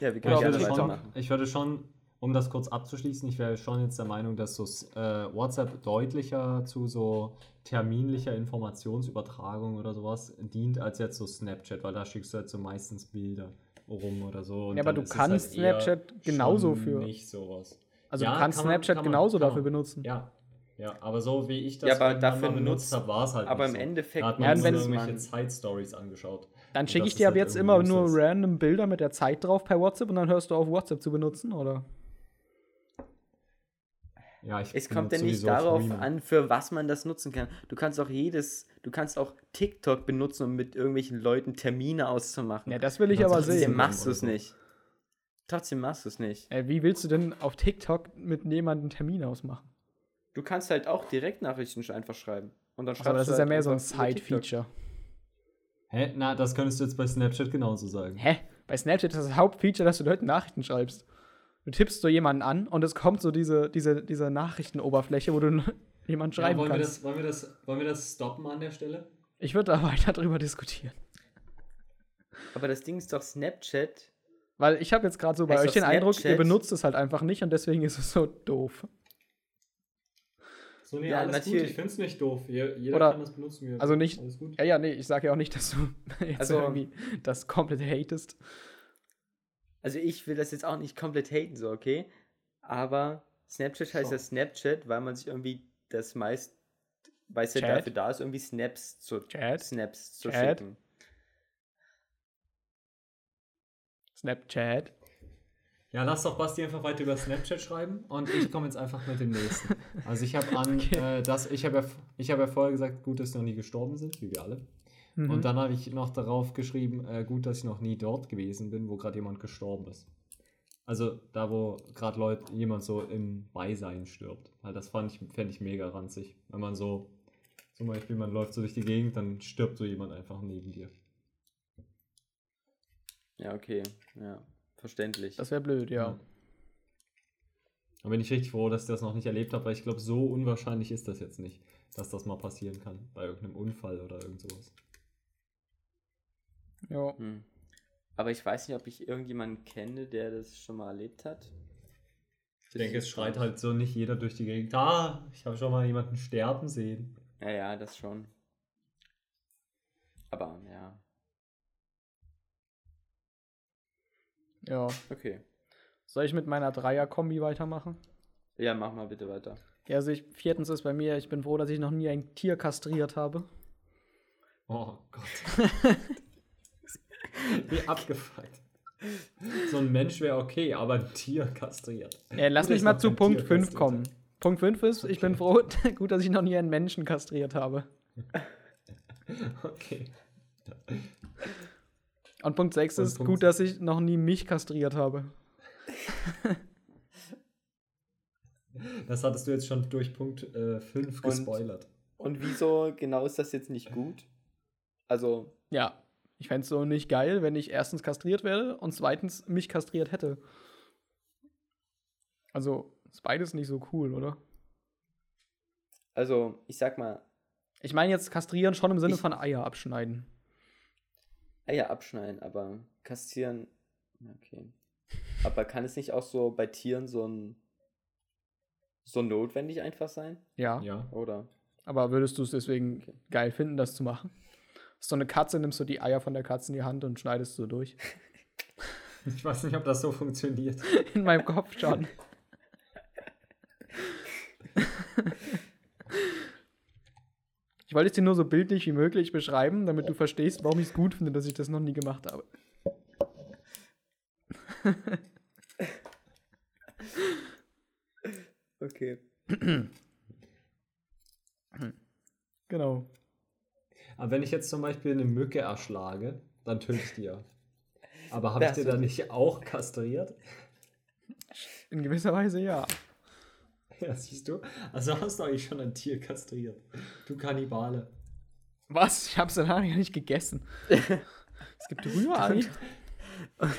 [0.00, 1.12] Ja, wir Ja, können ich, gerne würde schon, weitermachen.
[1.14, 1.88] ich würde schon,
[2.20, 4.64] um das kurz abzuschließen, ich wäre schon jetzt der Meinung, dass so
[4.98, 7.32] äh, WhatsApp deutlicher zu so
[7.64, 12.58] terminlicher Informationsübertragung oder sowas dient, als jetzt so Snapchat, weil da schickst du halt so
[12.58, 13.48] meistens Bilder
[13.88, 14.68] rum oder so.
[14.68, 17.78] und Ja, aber du kannst eher Snapchat genauso für- Nicht sowas.
[18.08, 20.02] Also Ja, du kannst kann man- Snapchat kann man- genauso kann dafür benutzen.
[20.04, 20.30] Ja.
[20.78, 23.64] Ja, aber so wie ich das Ja, aber dafür benutzt habe, war es halt aber
[23.66, 23.86] nicht im so.
[23.88, 26.48] Endeffekt da hat Ja, man so wenn- irgendwelche Zeitstories angeschaut.
[26.72, 29.64] Dann schicke ich dir ab halt jetzt immer nur random Bilder mit der Zeit drauf
[29.64, 31.84] per WhatsApp und dann hörst du auf, WhatsApp zu benutzen, oder?
[34.42, 36.00] Ja, ich Es kommt ja nicht darauf Freemium.
[36.00, 37.48] an, für was man das nutzen kann.
[37.68, 42.72] Du kannst auch jedes, du kannst auch TikTok benutzen, um mit irgendwelchen Leuten Termine auszumachen.
[42.72, 43.62] Ja, das will ich aber Trotzdem sehen.
[43.70, 44.54] ja- machst du es nicht.
[45.46, 46.50] Trotzdem machst du es nicht.
[46.50, 49.68] Äh, wie willst du denn auf TikTok mit jemandem einen Termin ausmachen?
[50.32, 52.52] Du kannst halt auch Direktnachrichten einfach schreiben.
[52.76, 53.78] Und dann Achso, aber das schreibst ist du ja mehr halt so ein.
[54.14, 54.66] Side-Feature.
[55.88, 56.12] Hä?
[56.16, 58.16] Na, das könntest du jetzt bei Snapchat genauso sagen.
[58.16, 58.38] Hä?
[58.68, 61.04] Bei Snapchat ist das Hauptfeature, dass du Leuten Nachrichten schreibst.
[61.64, 65.62] Du tippst so jemanden an und es kommt so diese, diese, diese Nachrichtenoberfläche, wo du
[66.06, 66.96] jemanden Ja, schreiben wollen, wir kannst.
[66.98, 69.06] das, wollen, wir das, wollen wir das stoppen an der Stelle?
[69.38, 70.92] Ich würde da weiter drüber diskutieren.
[72.54, 74.10] Aber das Ding ist doch Snapchat.
[74.58, 76.84] Weil ich habe jetzt gerade so bei Heißt euch den Eindruck, ihr Snapchat- benutzt es
[76.84, 78.86] halt einfach nicht und deswegen ist es so doof.
[80.84, 81.46] So, nee, Ja, alles gut.
[81.46, 81.70] natürlich.
[81.70, 82.42] Ich finde es nicht doof.
[82.48, 83.80] Je- Jeder Oder- kann das benutzen.
[83.80, 84.58] Also nicht- Alles gut.
[84.58, 85.88] Ja, ja, nee, ich sage ja auch nicht, dass du
[86.24, 86.90] jetzt Also- irgendwie
[87.22, 88.36] das komplett hatest.
[89.82, 92.06] Also ich will das jetzt auch nicht komplett haten, so, okay?
[92.62, 94.12] Aber Snapchat heißt So.
[94.12, 96.56] ja Snapchat, weil man sich irgendwie das meist,
[97.28, 99.60] weil es ja dafür da ist, irgendwie Snaps zu, Chat?
[99.62, 100.58] Snaps zu Chat?
[100.58, 100.76] schicken.
[104.16, 104.92] Snapchat.
[105.92, 109.18] Ja, lass doch Basti einfach weiter über Snapchat schreiben und ich komme jetzt einfach mit
[109.18, 109.74] dem nächsten.
[110.04, 111.18] Also ich habe an, Okay.
[111.18, 111.84] äh, das, ich habe ja,
[112.16, 114.60] ich habe ja vorher gesagt, gut, dass sie noch nie gestorben sind, wie wir alle.
[115.20, 115.30] Mhm.
[115.30, 118.70] Und dann habe ich noch darauf geschrieben, äh, gut, dass ich noch nie dort gewesen
[118.70, 120.06] bin, wo gerade jemand gestorben ist.
[120.86, 124.50] Also da, wo gerade Leute, jemand so im Beisein stirbt.
[124.62, 126.38] Weil das fand ich, fände ich mega ranzig.
[126.48, 127.10] Wenn man so,
[127.74, 130.90] zum Beispiel, man läuft so durch die Gegend, dann stirbt so jemand einfach neben dir.
[133.36, 133.82] Ja, okay.
[134.14, 134.42] Ja,
[134.78, 135.36] verständlich.
[135.36, 136.18] Das wäre blöd, ja.
[138.02, 140.00] Da bin ich richtig froh, dass ich das noch nicht erlebt habe, weil ich glaube,
[140.00, 141.60] so unwahrscheinlich ist das jetzt nicht,
[141.94, 143.10] dass das mal passieren kann.
[143.12, 144.72] Bei irgendeinem Unfall oder irgend sowas.
[146.90, 147.16] Ja.
[147.16, 147.44] Hm.
[148.16, 151.50] Aber ich weiß nicht, ob ich irgendjemanden kenne, der das schon mal erlebt hat.
[152.66, 154.74] Ich denke, es schreit halt so nicht jeder durch die Gegend.
[154.74, 157.16] Ah, ich habe schon mal jemanden sterben sehen.
[157.40, 158.28] Ja, ja, das schon.
[160.30, 161.00] Aber ja,
[164.68, 164.86] Ja.
[165.10, 165.40] okay.
[166.06, 167.96] Soll ich mit meiner Dreier-Kombi weitermachen?
[168.58, 169.56] Ja, mach mal bitte weiter.
[169.88, 172.34] Ja, also ich, viertens ist bei mir, ich bin froh, dass ich noch nie ein
[172.34, 173.44] Tier kastriert habe.
[174.68, 175.96] Oh Gott.
[177.68, 178.60] Wie abgefuckt.
[179.70, 182.18] So ein Mensch wäre okay, aber ein Tier kastriert.
[182.36, 184.02] Ja, lass mich mal zu Punkt Tier 5 kastriert kommen.
[184.40, 185.62] Punkt 5 ist, ich bin froh,
[185.96, 187.84] gut, dass ich noch nie einen Menschen kastriert habe.
[189.62, 190.06] Okay.
[192.42, 195.24] Und Punkt 6 Und ist Punkt gut, dass ich noch nie mich kastriert habe.
[199.08, 201.86] Das hattest du jetzt schon durch Punkt 5 Und- gespoilert.
[202.16, 204.24] Und wieso genau ist das jetzt nicht gut?
[205.08, 205.94] Also, Ja,
[206.40, 210.10] ich fände es so nicht geil, wenn ich erstens kastriert werde und zweitens mich kastriert
[210.10, 210.38] hätte.
[212.52, 214.36] Also, ist beides nicht so cool, oder?
[216.14, 217.22] also, ich sag mal,
[217.82, 220.26] Ich meine jetzt kastrieren schon im Sinne Ich- von Eier abschneiden.
[221.66, 223.68] Eier abschneiden, aber kastrieren,
[224.28, 224.70] okay.
[225.44, 227.56] Aber kann es nicht auch so bei Tieren so ein
[229.04, 230.36] so notwendig einfach sein?
[230.56, 230.80] Ja.
[230.82, 231.08] Ja.
[231.12, 231.48] Oder?
[231.86, 233.14] Aber würdest du es deswegen Okay.
[233.30, 234.30] geil finden, das zu machen?
[235.00, 237.56] So eine Katze, nimmst du die Eier von der Katze in die Hand und schneidest
[237.56, 237.96] so durch.
[239.26, 240.80] Ich weiß nicht, ob das so funktioniert.
[241.14, 242.08] In meinem Kopf schon.
[247.86, 250.86] Ich wollte es dir nur so bildlich wie möglich beschreiben, damit du verstehst, warum ich
[250.86, 252.44] es gut finde, dass ich das noch nie gemacht habe.
[258.80, 259.18] Okay.
[262.68, 263.10] Genau.
[264.20, 267.42] Aber wenn ich jetzt zum Beispiel eine Mücke erschlage, dann töte ich die ja.
[268.30, 270.34] Aber habe ich die dann nicht auch kastriert?
[271.88, 272.86] In gewisser Weise ja.
[274.00, 274.60] Ja, siehst du?
[274.92, 276.78] Also hast du eigentlich schon ein Tier kastriert.
[277.26, 278.06] Du Kannibale.
[278.88, 279.26] Was?
[279.26, 280.66] Ich hab's danach ja nicht gegessen.
[280.88, 282.60] es gibt Rührei.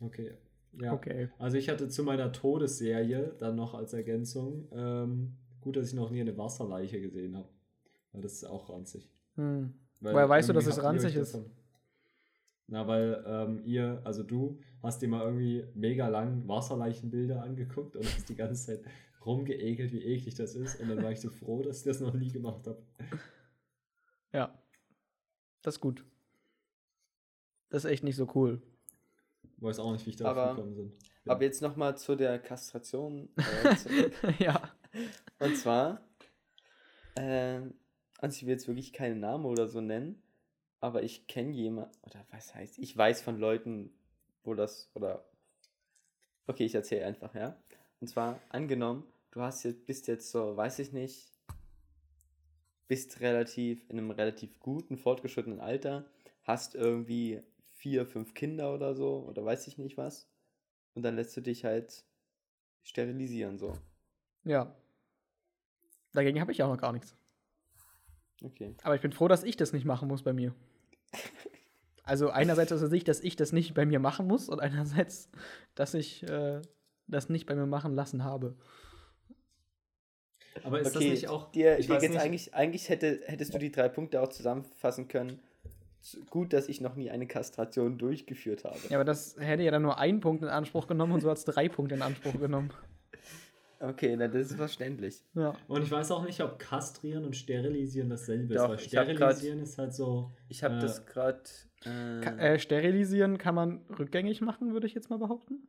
[0.00, 0.38] Okay.
[0.80, 0.92] Ja.
[0.92, 1.28] Okay.
[1.40, 6.10] Also ich hatte zu meiner Todesserie dann noch als Ergänzung, ähm, gut, dass ich noch
[6.10, 7.48] nie eine Wasserleiche gesehen habe.
[8.12, 9.10] Weil das ist auch ranzig.
[9.36, 9.74] Hm.
[10.00, 11.34] Weil Woher weißt du, dass es ranzig ist?
[11.34, 11.50] davon-
[12.68, 18.04] Na, weil ähm, ihr, also du, hast dir mal irgendwie mega lang Wasserleichenbilder angeguckt und
[18.04, 18.84] hast die ganze Zeit
[19.24, 20.80] rumgeekelt, wie eklig das ist.
[20.80, 22.82] Und dann war ich so froh, dass ich das noch nie gemacht habe.
[24.32, 24.56] Ja.
[25.62, 26.04] Das ist gut.
[27.70, 28.62] Das ist echt nicht so cool.
[29.58, 30.92] Weiß auch nicht, wie ich darauf Aber- gekommen bin.
[31.26, 34.72] Aber jetzt nochmal zu der Kastration äh, ja.
[35.38, 36.00] Und zwar,
[37.14, 37.60] äh,
[38.18, 40.22] also ich will jetzt wirklich keinen Namen oder so nennen,
[40.80, 43.92] aber ich kenne jemanden, oder was heißt, ich weiß von Leuten,
[44.42, 45.24] wo das, oder,
[46.46, 47.56] okay, ich erzähle einfach, ja.
[48.00, 51.32] Und zwar, angenommen, du hast jetzt, bist jetzt so, weiß ich nicht,
[52.88, 56.10] bist relativ, in einem relativ guten, fortgeschrittenen Alter,
[56.42, 57.42] hast irgendwie
[57.74, 60.28] vier, fünf Kinder oder so, oder weiß ich nicht was,
[60.94, 62.04] und dann lässt du dich halt
[62.82, 63.76] sterilisieren, so.
[64.44, 64.74] Ja.
[66.12, 67.14] Dagegen habe ich auch noch gar nichts.
[68.42, 68.74] Okay.
[68.82, 70.54] Aber ich bin froh, dass ich das nicht machen muss bei mir.
[72.04, 75.28] Also einerseits aus der Sicht, dass ich das nicht bei mir machen muss und einerseits,
[75.74, 76.62] dass ich äh,
[77.06, 78.56] das nicht bei mir machen lassen habe.
[80.64, 81.50] Aber ist das nicht auch.
[81.50, 85.08] Dir, ich dir geht's nicht, eigentlich, eigentlich hätte, hättest du die drei Punkte auch zusammenfassen
[85.08, 85.40] können.
[86.30, 88.78] Gut, dass ich noch nie eine Kastration durchgeführt habe.
[88.88, 91.36] Ja, aber das hätte ja dann nur einen Punkt in Anspruch genommen und so hat
[91.36, 92.72] es drei Punkte in Anspruch genommen.
[93.80, 95.22] Okay, na, das ist verständlich.
[95.34, 95.54] Ja.
[95.68, 98.92] Und ich weiß auch nicht, ob kastrieren und sterilisieren dasselbe Doch, ist.
[98.92, 100.32] Weil hab grad- sterilisieren ist halt so.
[100.48, 101.42] Ich habe äh, das gerade.
[101.84, 105.68] Äh, äh, sterilisieren kann man rückgängig machen, würde ich jetzt mal behaupten.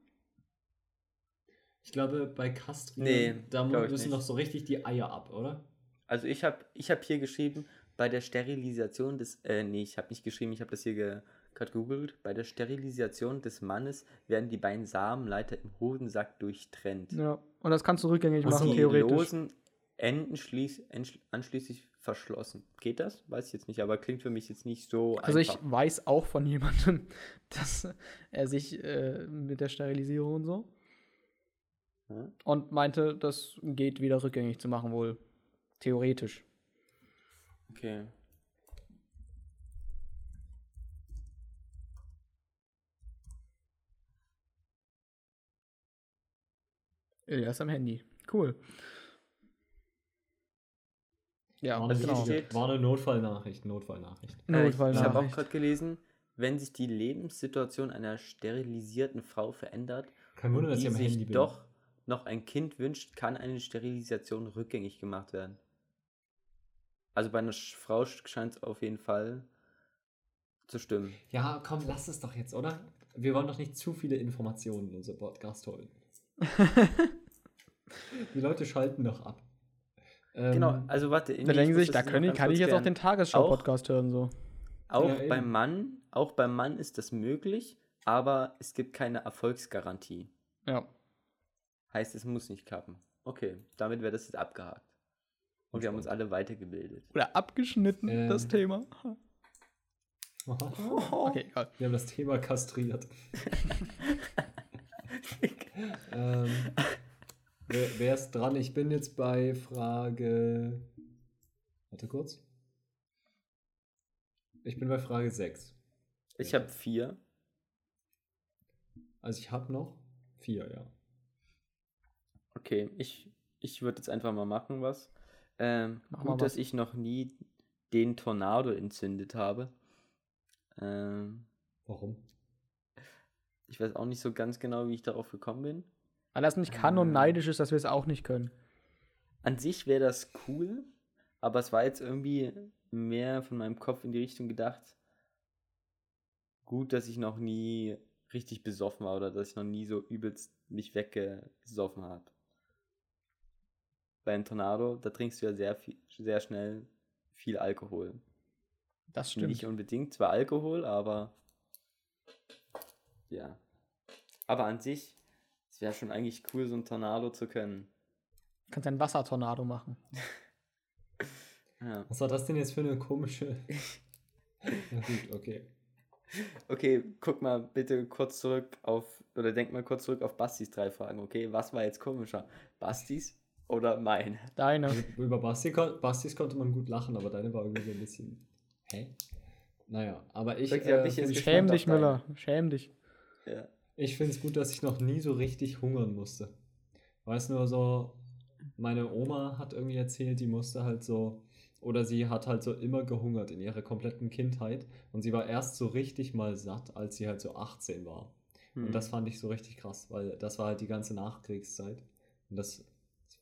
[1.83, 5.63] Ich glaube, bei Kastrieren, Nee, da müssen doch so richtig die Eier ab, oder?
[6.07, 9.35] also ich habe ich hab hier geschrieben, bei der Sterilisation des.
[9.43, 11.21] Äh, nee, ich habe nicht geschrieben, ich habe das hier ge
[11.53, 12.15] gerade gegoogelt.
[12.23, 17.11] Bei der Sterilisation des Mannes werden die beiden Samenleiter im Hodensack durchtrennt.
[17.13, 17.39] Ja.
[17.61, 19.11] Und das kannst du rückgängig Ach so, machen, die theoretisch.
[19.11, 19.53] losen
[19.97, 20.83] Enden schließ,
[21.31, 22.63] anschließend verschlossen.
[22.79, 23.29] Geht das?
[23.29, 25.71] Weiß ich jetzt nicht, aber klingt für mich jetzt nicht so Also ich einfach.
[25.71, 27.07] weiß auch von jemandem,
[27.49, 27.87] dass
[28.31, 30.67] er sich äh, mit der Sterilisierung und so
[32.09, 32.31] Ja?
[32.45, 35.17] und meinte, das geht wieder rückgängig zu machen, wohl
[35.81, 36.45] theoretisch.
[37.71, 38.05] Okay.
[47.29, 48.03] Ist am Handy.
[48.31, 48.55] Cool.
[51.61, 52.23] Ja, war, eine, genau.
[52.23, 54.37] steht- war eine Notfallnachricht, Notfallnachricht.
[54.47, 55.35] Äh, ich ich habe auch Notfallnachricht.
[55.35, 55.97] gerade gelesen,
[56.37, 60.97] wenn sich die Lebenssituation einer sterilisierten Frau verändert Kein Wunder, und dass die ich am
[60.97, 61.33] sich Handy bin.
[61.33, 61.65] doch
[62.05, 65.57] noch ein Kind wünscht, kann eine Sterilisation rückgängig gemacht werden.
[67.13, 69.45] Also bei einer Frau scheint es auf jeden Fall
[70.67, 71.13] zu stimmen.
[71.29, 72.79] Ja, komm, lass es doch jetzt, oder?
[73.15, 75.89] Wir wollen doch nicht zu viele Informationen in unser Podcast holen.
[78.33, 79.41] Die Leute schalten doch ab.
[80.33, 81.33] Genau, Ähm, also warte.
[81.35, 84.29] Da denken sich, da können, kann ich jetzt auch den Tagesschau-Podcast hören, so.
[84.87, 90.29] Auch Ja, beim Mann, auch beim Mann ist das möglich, aber es gibt keine Erfolgsgarantie.
[90.65, 90.87] Ja.
[91.93, 92.99] Heißt, es muss nicht klappen.
[93.23, 94.85] Okay, damit wäre das jetzt abgehakt.
[95.71, 97.03] Und wir haben uns alle weitergebildet.
[97.13, 98.29] Oder abgeschnitten, Ähm.
[98.29, 98.85] das Thema.
[99.01, 99.15] aha.
[101.11, 101.69] Okay, egal.
[101.77, 103.07] Wir haben das Thema kastriert.
[106.11, 106.49] ähm,
[107.69, 108.55] wer, wer ist dran?
[108.55, 110.81] Ich bin jetzt bei Frage.
[111.89, 112.43] Warte kurz.
[114.63, 115.75] Ich bin bei Frage 6.
[116.37, 117.17] Ich habe vier.
[119.21, 119.97] Also ich habe noch
[120.37, 120.91] vier, ja.
[122.55, 125.11] Okay, ich, ich würde jetzt einfach mal machen was.
[125.57, 126.57] Ähm, Mach gut, dass was.
[126.57, 127.31] ich noch nie
[127.93, 129.71] den Tornado entzündet habe.
[130.79, 131.45] Ähm,
[131.85, 132.15] Warum?
[133.69, 135.83] ich weiß auch nicht so ganz genau, wie ich darauf gekommen bin.
[136.39, 137.13] Weil das nicht kann und Ähm.
[137.15, 138.49] neidisch ist, dass wir es auch nicht können.
[139.43, 140.85] An sich wäre das cool,
[141.41, 142.53] aber es war jetzt irgendwie
[142.91, 144.95] mehr von meinem Kopf in die Richtung gedacht.
[146.63, 147.97] Gut, dass ich noch nie
[148.31, 152.23] richtig besoffen war oder dass ich noch nie so übelst mich weggesoffen habe.
[154.23, 156.87] Bei einem Tornado, da trinkst du ja sehr, viel, sehr schnell
[157.35, 158.17] viel Alkohol.
[159.07, 159.47] Das stimmt.
[159.47, 161.33] Nicht unbedingt zwar Alkohol, aber
[163.29, 163.59] ja.
[164.47, 165.18] Aber an sich,
[165.79, 167.87] es wäre schon eigentlich cool, so ein Tornado zu können.
[168.67, 169.95] Du kannst einen Wassertornado machen.
[171.81, 172.03] Ja.
[172.09, 173.55] Was war das denn jetzt für eine komische.
[174.91, 175.65] Na gut, okay.
[176.67, 180.91] Okay, guck mal bitte kurz zurück auf, oder denk mal kurz zurück auf Bastis drei
[180.91, 181.53] Fragen, okay?
[181.53, 182.49] Was war jetzt komischer?
[182.79, 184.39] Bastis oder meine?
[184.55, 184.91] Deine.
[185.15, 188.45] Über Basti, Bastis konnte man gut lachen, aber deine war irgendwie so ein bisschen.
[188.91, 189.15] Hä?
[189.87, 190.71] Naja, aber ich.
[190.71, 191.87] Wirklich, Äh, ich Schäm dich.
[191.87, 192.25] Müller.
[192.35, 192.93] Schäm dich.
[193.45, 193.69] Ja.
[193.99, 196.47] Ich finde es gut, dass ich noch nie so richtig hungern musste.
[197.25, 198.13] Weiß nur so,
[198.77, 201.43] meine Oma hat irgendwie erzählt, die musste halt so,
[201.81, 205.75] oder sie hat halt so immer gehungert in ihrer kompletten Kindheit und sie war erst
[205.75, 208.33] so richtig mal satt, als sie halt so 18 war.
[208.73, 208.85] Hm.
[208.85, 212.01] Und das fand ich so richtig krass, weil das war halt die ganze Nachkriegszeit.
[212.49, 212.85] Und das,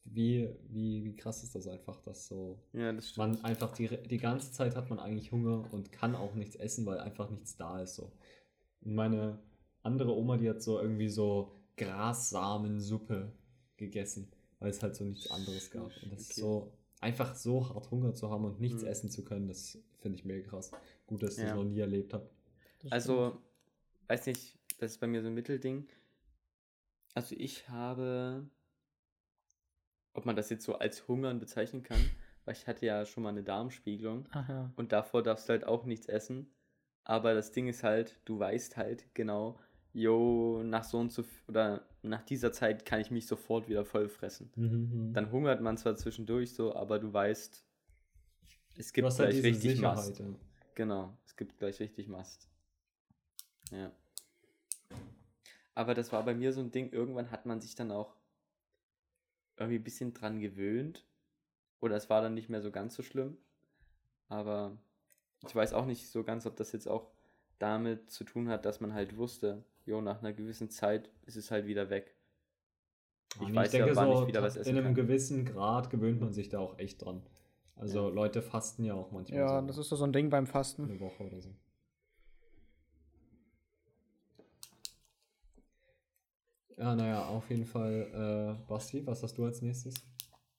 [0.06, 3.18] wie, wie, wie krass ist das einfach, dass so, ja, das stimmt.
[3.34, 6.84] man einfach die, die ganze Zeit hat man eigentlich Hunger und kann auch nichts essen,
[6.88, 7.94] weil einfach nichts da ist.
[7.94, 8.12] So.
[8.82, 9.38] Und meine
[9.88, 13.32] andere Oma, die hat so irgendwie so Grassamensuppe
[13.78, 15.98] gegessen, weil es halt so nichts anderes gab.
[16.04, 16.42] Und das ist Okay.
[16.42, 18.88] so, einfach so hart Hunger zu haben und nichts Mhm.
[18.88, 20.72] essen zu können, das finde ich mega krass.
[21.08, 21.50] Gut, dass ich Ja.
[21.50, 22.30] das noch nie erlebt habe.
[22.90, 23.38] Also,
[24.08, 25.88] weiß nicht, das ist bei mir so ein Mittelding.
[27.14, 28.48] Also ich habe,
[30.14, 32.00] ob man das jetzt so als Hungern bezeichnen kann,
[32.46, 34.72] weil ich hatte ja schon mal eine Darmspiegelung ja.
[34.76, 36.52] und davor darfst du halt auch nichts essen.
[37.04, 39.58] Aber das Ding ist halt, du weißt halt genau,
[39.94, 44.10] jo, nach so und so, oder nach dieser Zeit kann ich mich sofort wieder voll
[44.10, 44.52] fressen.
[44.56, 45.14] Mhm.
[45.14, 47.64] Dann hungert man zwar zwischendurch so, aber du weißt,
[48.78, 49.96] es gibt halt gleich diese richtig Sicherheit.
[49.96, 50.20] Mast.
[50.20, 50.26] Ja.
[50.76, 52.48] Genau, es gibt gleich richtig Mast.
[53.72, 53.92] Ja.
[55.74, 58.16] Aber das war bei mir so ein Ding, irgendwann hat man sich dann auch
[59.58, 61.06] irgendwie ein bisschen dran gewöhnt.
[61.80, 63.38] Oder es war dann nicht mehr so ganz so schlimm.
[64.30, 64.78] Aber
[65.46, 67.12] ich weiß auch nicht so ganz, ob das jetzt auch
[67.60, 71.50] damit zu tun hat, dass man halt wusste, jo, nach einer gewissen Zeit ist es
[71.50, 72.14] halt wieder weg.
[73.36, 74.96] Ich Und weiß ja, wann ich wieder was essen In einem kann.
[74.96, 77.24] gewissen Grad gewöhnt man sich da auch echt dran.
[77.76, 80.86] Also Leute fasten ja auch manchmal Ja, so das ist so ein Ding beim Fasten.
[80.86, 81.54] eine Woche oder so.
[86.78, 89.96] Ja, naja, auf jeden Fall, äh, Basti, was hast du als nächstes?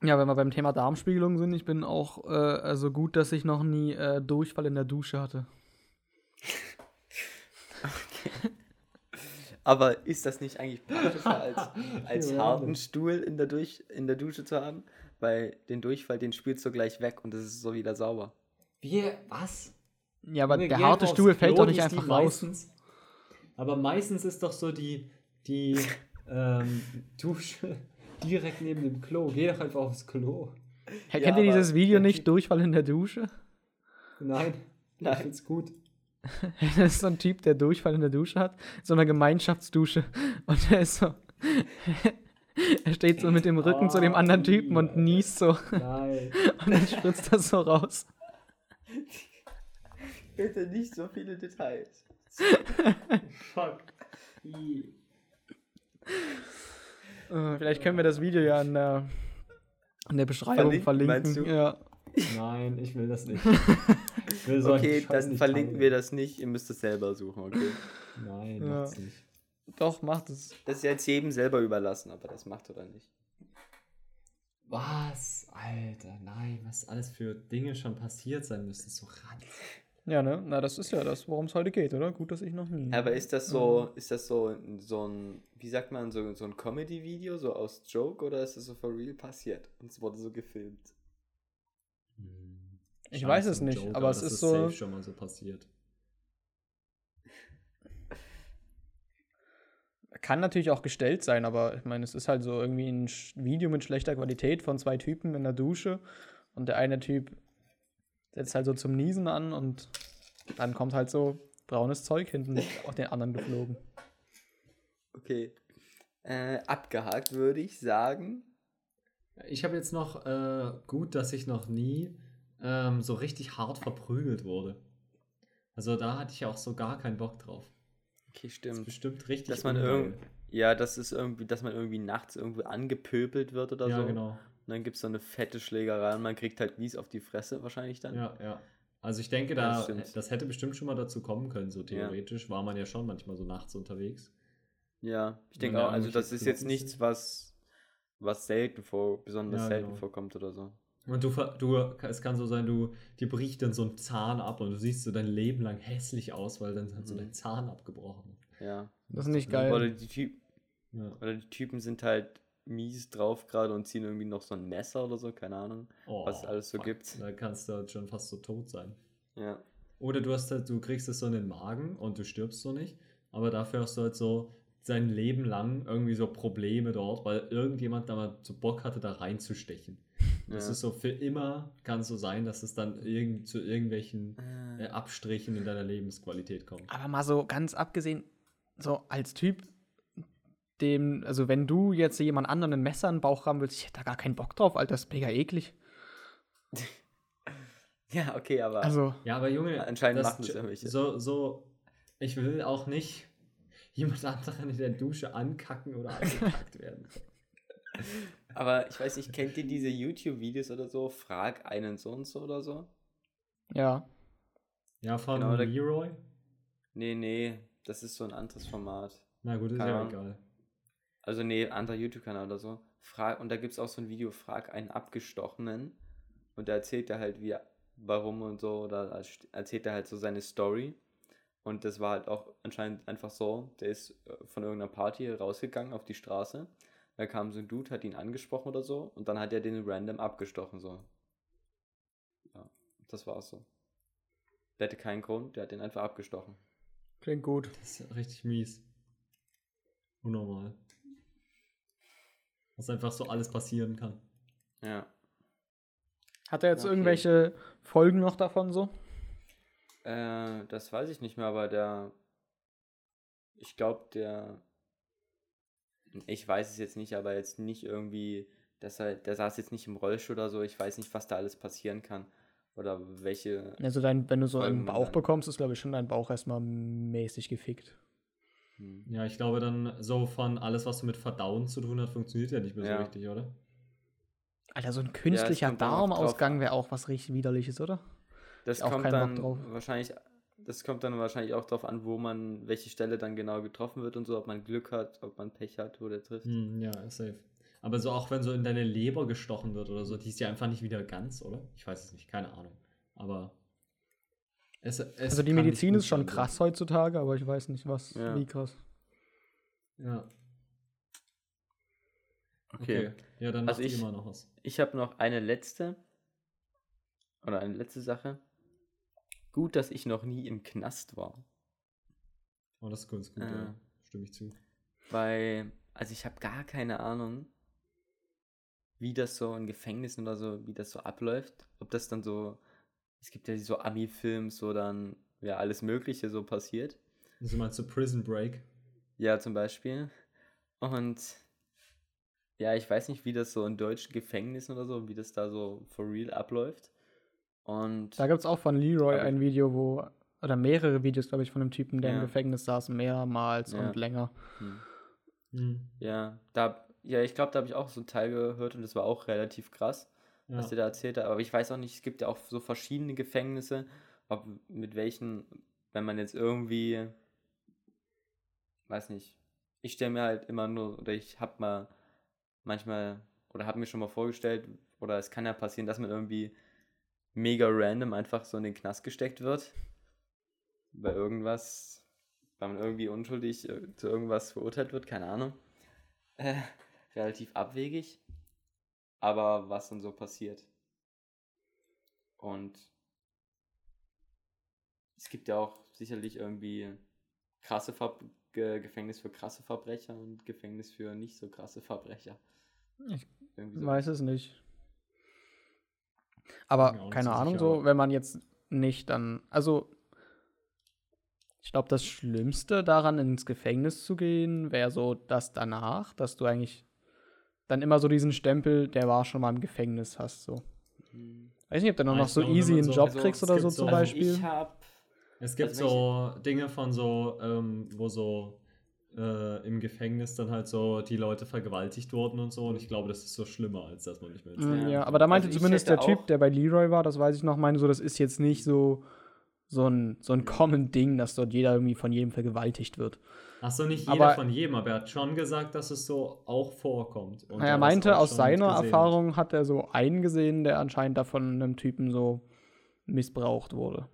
[0.03, 3.45] Ja, wenn wir beim Thema Darmspiegelung sind, ich bin auch äh, so gut, dass ich
[3.45, 5.47] noch nie äh, Durchfall in der Dusche hatte.
[9.69, 11.59] Aber ist das nicht eigentlich praktischer, als,
[12.07, 14.83] als Ja, harten Stuhl in der, Durch, in der Dusche zu haben?
[15.21, 18.33] Weil den Durchfall, den spülst du gleich weg und es ist so wieder sauber.
[18.81, 19.75] Wie, was?
[20.23, 22.41] Ja, aber der harte Stuhl fällt Klo, doch nicht einfach raus.
[22.43, 22.73] Meistens,
[23.57, 25.11] aber meistens ist doch so die,
[25.47, 25.79] die
[26.31, 26.83] ähm,
[27.21, 27.77] Dusche
[28.25, 29.31] direkt neben dem Klo.
[29.35, 30.49] Geh doch einfach aufs Klo.
[31.09, 33.27] Hey, Ja, kennt ihr dieses Video nicht, Durchfall in der Dusche?
[34.19, 34.55] Nein,
[34.99, 35.13] Nein.
[35.13, 35.73] ich find's gut.
[36.61, 40.05] Das ist so ein Typ, der Durchfall in der Dusche hat, so eine Gemeinschaftsdusche.
[40.47, 41.15] Und er ist so.
[42.85, 45.57] er steht so mit dem Rücken zu dem anderen Typen und Ah, niest so.
[45.71, 46.33] Nein.
[46.65, 48.07] Und dann spritzt das so raus.
[50.37, 52.05] Bitte nicht so viele Details.
[53.55, 53.83] Fuck.
[57.31, 59.09] Äh, Vielleicht können wir das Video ja in der,
[60.11, 61.47] in der Beschreibung Verlinken, verlinken.
[61.47, 61.77] Ja.
[62.37, 63.43] Nein, ich will das nicht.
[64.31, 65.81] Ich will so Okay, dann nicht verlinken teilen.
[65.81, 66.39] wir das nicht.
[66.39, 67.71] Ihr müsst es selber suchen, okay?
[68.27, 68.81] Nein, Ja.
[68.83, 69.17] macht's nicht.
[69.77, 70.55] Doch, macht es.
[70.67, 73.09] Das ist jetzt jedem selber überlassen, ob er das macht oder nicht.
[74.69, 75.47] Was?
[75.53, 78.91] Alter, nein, was alles für Dinge schon passiert sein müssen.
[78.91, 79.39] So ran.
[80.05, 80.43] Ja, ne?
[80.47, 82.13] Na, das ist ja das, worum es heute geht, oder?
[82.13, 82.93] Gut, dass ich noch nie.
[82.93, 86.57] Aber ist das so, ist das so, so ein, wie sagt man, so, so ein
[86.57, 89.71] Comedy-Video, so aus Joke, oder ist das so for real passiert?
[89.81, 90.81] Und es wurde so gefilmt.
[93.11, 95.67] Ich weiß es nicht, Joke, aber es das ist so- safe schon mal so passiert.
[100.23, 103.69] Kann natürlich auch gestellt sein, aber ich meine, es ist halt so irgendwie ein Video
[103.71, 106.01] mit schlechter Qualität von zwei Typen in der Dusche
[106.55, 107.31] und der eine Typ
[108.35, 109.89] setzt halt so zum Niesen an und
[110.57, 113.77] dann kommt halt so braunes Zeug hinten auf den anderen geflogen.
[115.13, 115.53] Okay.
[116.23, 118.43] Äh, abgehakt würde ich sagen.
[119.47, 122.17] Ich habe jetzt noch äh, gut, dass ich noch nie
[122.63, 124.77] ähm, so richtig hart verprügelt wurde.
[125.77, 127.71] Also da hatte ich auch so gar keinen Bock drauf.
[128.31, 128.87] Okay, Das ist stimmt.
[128.87, 129.49] bestimmt richtig.
[129.49, 129.77] Dass man
[130.51, 134.03] ja, das ist irgendwie, dass man irgendwie nachts irgendwie angepöbelt wird oder Ja, so.
[134.07, 134.29] genau.
[134.31, 137.21] Und dann gibt es so eine fette Schlägerei und man kriegt halt Wies auf die
[137.21, 138.15] Fresse wahrscheinlich dann.
[138.15, 138.61] Ja, ja.
[139.01, 140.17] Also ich denke, Ja, da, das stimmt.
[140.17, 142.51] das hätte bestimmt schon mal dazu kommen können, so theoretisch.
[142.51, 144.33] War man ja schon manchmal so nachts unterwegs.
[145.01, 147.57] Ja, ich denke auch, also das ist jetzt nichts, was,
[148.21, 149.99] was selten vor, besonders Ja, selten genau.
[150.01, 150.73] vorkommt oder so.
[151.09, 154.61] Und du, du, es kann so sein, du, dir bricht dann so ein Zahn ab
[154.61, 157.19] und du siehst so dein Leben lang hässlich aus, weil dann hat so Mhm.
[157.19, 158.37] dein Zahn abgebrochen.
[158.61, 158.91] Ja.
[159.09, 159.95] Das ist nicht Oder geil.
[159.95, 160.33] die, Typ,
[160.93, 161.11] Ja.
[161.21, 165.05] oder die Typen sind halt mies drauf gerade und ziehen irgendwie noch so ein Messer
[165.07, 165.89] oder so, keine Ahnung.
[166.07, 166.85] Oh, Was es alles so fuck.
[166.85, 167.19] gibt.
[167.21, 168.95] Da kannst du halt schon fast so tot sein.
[169.37, 169.59] Ja.
[170.01, 172.73] Oder du hast halt, du kriegst es so in den Magen und du stirbst so
[172.73, 172.99] nicht,
[173.33, 174.53] aber dafür hast du halt so
[174.83, 179.13] sein Leben lang irgendwie so Probleme dort, weil irgendjemand da mal so Bock hatte, da
[179.13, 179.97] reinzustechen.
[180.51, 180.71] Das Ja.
[180.73, 184.37] ist so für immer, kann so sein, dass es dann irgend, zu irgendwelchen
[184.79, 186.85] äh, Abstrichen in deiner Lebensqualität kommt.
[186.89, 188.25] Aber mal so ganz abgesehen,
[188.79, 189.63] so als Typ,
[190.81, 193.85] dem, also wenn du jetzt jemand anderen ein Messer in den Bauch haben willst, ich
[193.85, 195.75] hätte da gar keinen Bock drauf, Alter, das ist mega eklig.
[198.11, 198.83] Ja, okay, aber.
[198.83, 200.89] Also, Ja, aber Junge, Anscheinend machen das ja welche.
[200.89, 201.71] So, so,
[202.19, 203.29] ich will auch nicht
[203.93, 207.07] jemand anderen in der Dusche ankacken oder angekackt werden.
[208.55, 211.09] Aber ich weiß nicht, kennt ihr diese YouTube-Videos oder so?
[211.09, 212.89] Frag einen so und so oder so?
[213.75, 214.09] ja.
[215.01, 216.11] Ja, von Genau, Leroy?
[216.95, 219.23] Nee, nee, das ist so ein anderes Format.
[219.43, 220.39] Na gut, ist Keine ja egal.
[221.23, 222.81] Also nee, anderer YouTube-Kanal oder so.
[223.01, 225.97] Frag, und da gibt es auch so ein Video, frag einen Abgestochenen.
[226.57, 227.55] Und da erzählt er halt, wie,
[227.97, 229.23] warum und so, oder
[229.53, 230.95] erzählt er halt so seine Story.
[231.63, 235.93] Und das war halt auch anscheinend einfach so, der ist äh, von irgendeiner Party rausgegangen
[235.93, 236.67] auf die Straße.
[237.19, 239.11] Da kam so ein Dude, hat ihn angesprochen oder so.
[239.17, 241.05] Und dann hat er den random abgestochen, so.
[242.55, 242.65] Ja,
[243.09, 243.67] das war's so.
[244.79, 246.55] Der hatte keinen Grund, der hat den einfach abgestochen.
[247.21, 247.69] Klingt gut.
[247.81, 248.81] Das ist richtig mies.
[250.23, 250.73] Unnormal.
[252.77, 254.23] Was einfach so alles passieren kann.
[254.83, 255.05] Ja.
[256.49, 256.91] Hat er jetzt Okay.
[256.91, 257.53] irgendwelche
[257.83, 258.89] Folgen noch davon so?
[260.05, 262.13] Äh, das weiß ich nicht mehr, aber der.
[263.57, 264.63] Ich glaube, der.
[266.27, 268.49] Ich weiß es jetzt nicht, aber jetzt nicht irgendwie.
[268.81, 270.63] Dass er, der saß jetzt nicht im Rollstuhl oder so.
[270.63, 272.27] Ich weiß nicht, was da alles passieren kann.
[272.77, 273.75] Oder welche.
[273.83, 276.31] Also dein, wenn du so einen Bauch dann- bekommst, ist glaube ich schon dein Bauch
[276.31, 277.97] erstmal mäßig gefickt.
[278.77, 279.05] Hm.
[279.11, 282.53] Ja, ich glaube dann so von alles, was so mit Verdauen zu tun hat, funktioniert
[282.53, 282.99] ja nicht mehr so Ja.
[282.99, 283.53] richtig, oder?
[284.75, 286.61] Alter, so ein künstlicher drauf Darmausgang an.
[286.61, 287.99] wäre auch was richtig widerliches, oder?
[288.65, 289.59] Das auch kommt dann drauf.
[289.71, 290.13] wahrscheinlich.
[290.59, 294.17] Das kommt dann wahrscheinlich auch darauf an, wo man, welche Stelle dann genau getroffen wird
[294.17, 296.47] und so, ob man Glück hat, ob man Pech hat, wo der trifft.
[296.47, 297.39] Hm, ja, safe.
[297.81, 300.49] Aber so auch wenn so in deine Leber gestochen wird oder so, die ist ja
[300.49, 301.67] einfach nicht wieder ganz, oder?
[301.77, 302.77] Ich weiß es nicht, keine Ahnung.
[303.15, 303.53] Aber
[304.81, 308.15] es, es Also die Medizin ist schon sein, krass heutzutage, aber ich weiß nicht, was,
[308.15, 308.35] Ja.
[308.37, 308.77] wie krass.
[309.99, 310.29] Ja,
[312.75, 313.09] Okay.
[313.09, 313.13] okay.
[313.41, 314.51] Ja, dann Also ich- immer noch was.
[314.63, 315.97] Ich habe noch eine letzte.
[317.47, 318.39] Oder eine letzte Sache.
[319.59, 321.37] Gut, dass ich noch nie im Knast war.
[322.81, 323.51] Oh, das ist ganz gut, Äh.
[323.51, 323.75] ja.
[324.05, 324.53] Stimme ich zu.
[325.11, 327.45] Weil, also ich habe gar keine Ahnung,
[329.01, 331.67] wie das so in Gefängnissen oder so, wie das so abläuft.
[331.81, 332.57] Ob das dann so,
[333.21, 336.97] es gibt ja so Ami-Films, wo dann ja alles Mögliche so passiert.
[337.41, 338.63] Also meinst du Prison Break?
[339.17, 340.09] Ja, zum Beispiel.
[340.79, 341.21] Und
[342.59, 345.51] ja, ich weiß nicht, wie das so in deutschen Gefängnissen oder so, wie das da
[345.51, 346.93] so for real abläuft.
[347.69, 350.03] Und Da gibt es auch von Leroy ein Video, wo,
[350.41, 352.17] oder mehrere Videos, glaube ich, von einem Typen, der Ja.
[352.17, 353.81] im Gefängnis saß, mehrmals Ja.
[353.81, 354.31] und länger.
[354.59, 354.81] hm.
[355.53, 355.81] Hm.
[356.01, 358.95] Ja, da, ja, ich glaube, da habe ich auch so einen Teil gehört und das
[358.95, 360.11] war auch relativ krass,
[360.49, 360.57] Ja.
[360.57, 361.27] was der da erzählt hat.
[361.27, 363.87] Aber ich weiß auch nicht, es gibt ja auch so verschiedene Gefängnisse,
[364.31, 365.45] ob mit welchen,
[365.93, 367.07] wenn man jetzt irgendwie,
[368.89, 369.35] weiß nicht,
[369.83, 371.89] ich stelle mir halt immer nur, oder ich habe mal
[372.65, 373.21] manchmal
[373.53, 374.67] oder habe mir schon mal vorgestellt,
[375.01, 376.51] oder es kann ja passieren, dass man irgendwie
[377.35, 379.73] mega random einfach so in den Knast gesteckt wird.
[380.93, 382.05] Bei irgendwas,
[382.59, 385.53] weil man irgendwie unschuldig äh, zu irgendwas verurteilt wird, keine Ahnung.
[386.37, 386.61] Äh,
[387.15, 388.21] relativ abwegig.
[389.21, 390.65] Aber was dann so passiert.
[392.37, 392.79] Und
[395.17, 396.97] es gibt ja auch sicherlich irgendwie
[397.61, 398.19] krasse Ver
[398.53, 402.39] Ge Gefängnis für krasse Verbrecher und Gefängnis für nicht so krasse Verbrecher.
[403.09, 403.27] Ich
[403.57, 403.87] so.
[403.87, 404.63] weiß es nicht.
[406.67, 408.39] Aber keine Ahnung, sicher, so, wenn man jetzt
[408.71, 409.41] nicht dann.
[409.51, 409.89] Also,
[411.63, 416.47] ich glaube, das Schlimmste daran, ins Gefängnis zu gehen, wäre so das danach, dass du
[416.47, 416.87] eigentlich
[417.67, 420.45] dann immer so diesen Stempel, der war schon mal im Gefängnis hast.
[420.45, 420.63] So.
[421.11, 421.51] Hm.
[421.69, 423.43] Weiß nicht, ob du noch, Ah, noch so glaube, easy einen so- Job also, kriegst
[423.43, 424.35] oder so so- zum Also Beispiel.
[424.35, 424.73] Ich habe
[425.41, 428.59] Es gibt Also so Dinge von so, ähm, wo so
[429.19, 432.69] äh, im Gefängnis dann halt so die Leute vergewaltigt wurden und so.
[432.69, 434.89] Und ich glaube, das ist so schlimmer, als dass man nicht mehr Ja.
[434.89, 437.43] Ja, aber da meinte Also zumindest der Typ, der bei Leroy war, das weiß ich
[437.43, 439.03] noch, meinte so, das ist jetzt nicht so,
[439.67, 443.19] so ein, so ein common Ding, dass dort jeder irgendwie von jedem vergewaltigt wird.
[443.61, 446.73] Achso, nicht Aber- jeder von jedem, aber er hat schon gesagt, dass es so auch
[446.75, 447.43] vorkommt.
[447.51, 448.67] Und Na, er meinte, aus seiner.
[448.69, 452.41] Erfahrung hat er so einen gesehen, der anscheinend davon einem Typen so
[453.07, 454.07] missbraucht wurde.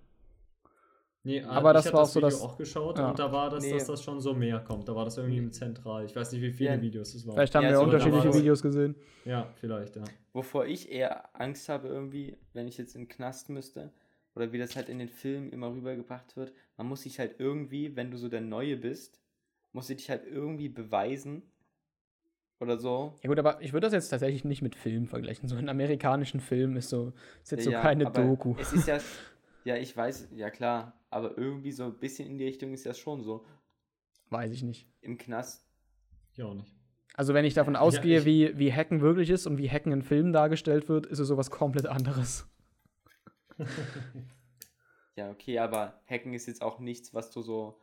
[1.27, 3.09] Nee, Aber ich das war auch so Video das- auch geschaut ja.
[3.09, 3.72] und da war das, Nee.
[3.72, 4.87] dass das schon so mehr kommt.
[4.89, 6.05] Da war das irgendwie zentral.
[6.05, 6.81] Ich weiß nicht, wie viele Ja.
[6.83, 7.35] Videos es waren.
[7.35, 8.95] Vielleicht haben Ja, wir so, unterschiedliche Videos gesehen.
[9.25, 10.05] Ja, vielleicht, ja.
[10.35, 13.91] Wovor ich eher Angst habe irgendwie, wenn ich jetzt in den Knast müsste,
[14.37, 17.97] oder wie das halt in den Filmen immer rübergebracht wird, man muss sich halt irgendwie,
[17.97, 19.18] wenn du so der Neue bist,
[19.72, 21.43] musst du dich halt irgendwie beweisen
[22.61, 23.14] oder so.
[23.22, 25.49] Ja gut, aber ich würde das jetzt tatsächlich nicht mit Filmen vergleichen.
[25.49, 27.12] So ein amerikanischen Film ist so,
[27.43, 28.55] ist jetzt so keine aber Doku.
[28.59, 28.99] Es ist ja,
[29.65, 32.99] ja, ich weiß, ja klar, aber irgendwie so ein bisschen in die Richtung ist das
[32.99, 33.45] schon so.
[34.31, 34.89] Weiß ich nicht.
[35.01, 35.67] Im Knast,
[36.33, 36.73] Ich auch nicht.
[37.17, 39.93] Also wenn ich davon Ja, ausgehe, ich- wie, wie Hacken wirklich ist und wie Hacken
[39.93, 42.47] in Filmen dargestellt wird, ist es sowas komplett anderes.
[45.17, 47.81] ja okay, aber Hacken ist jetzt auch nichts, was du so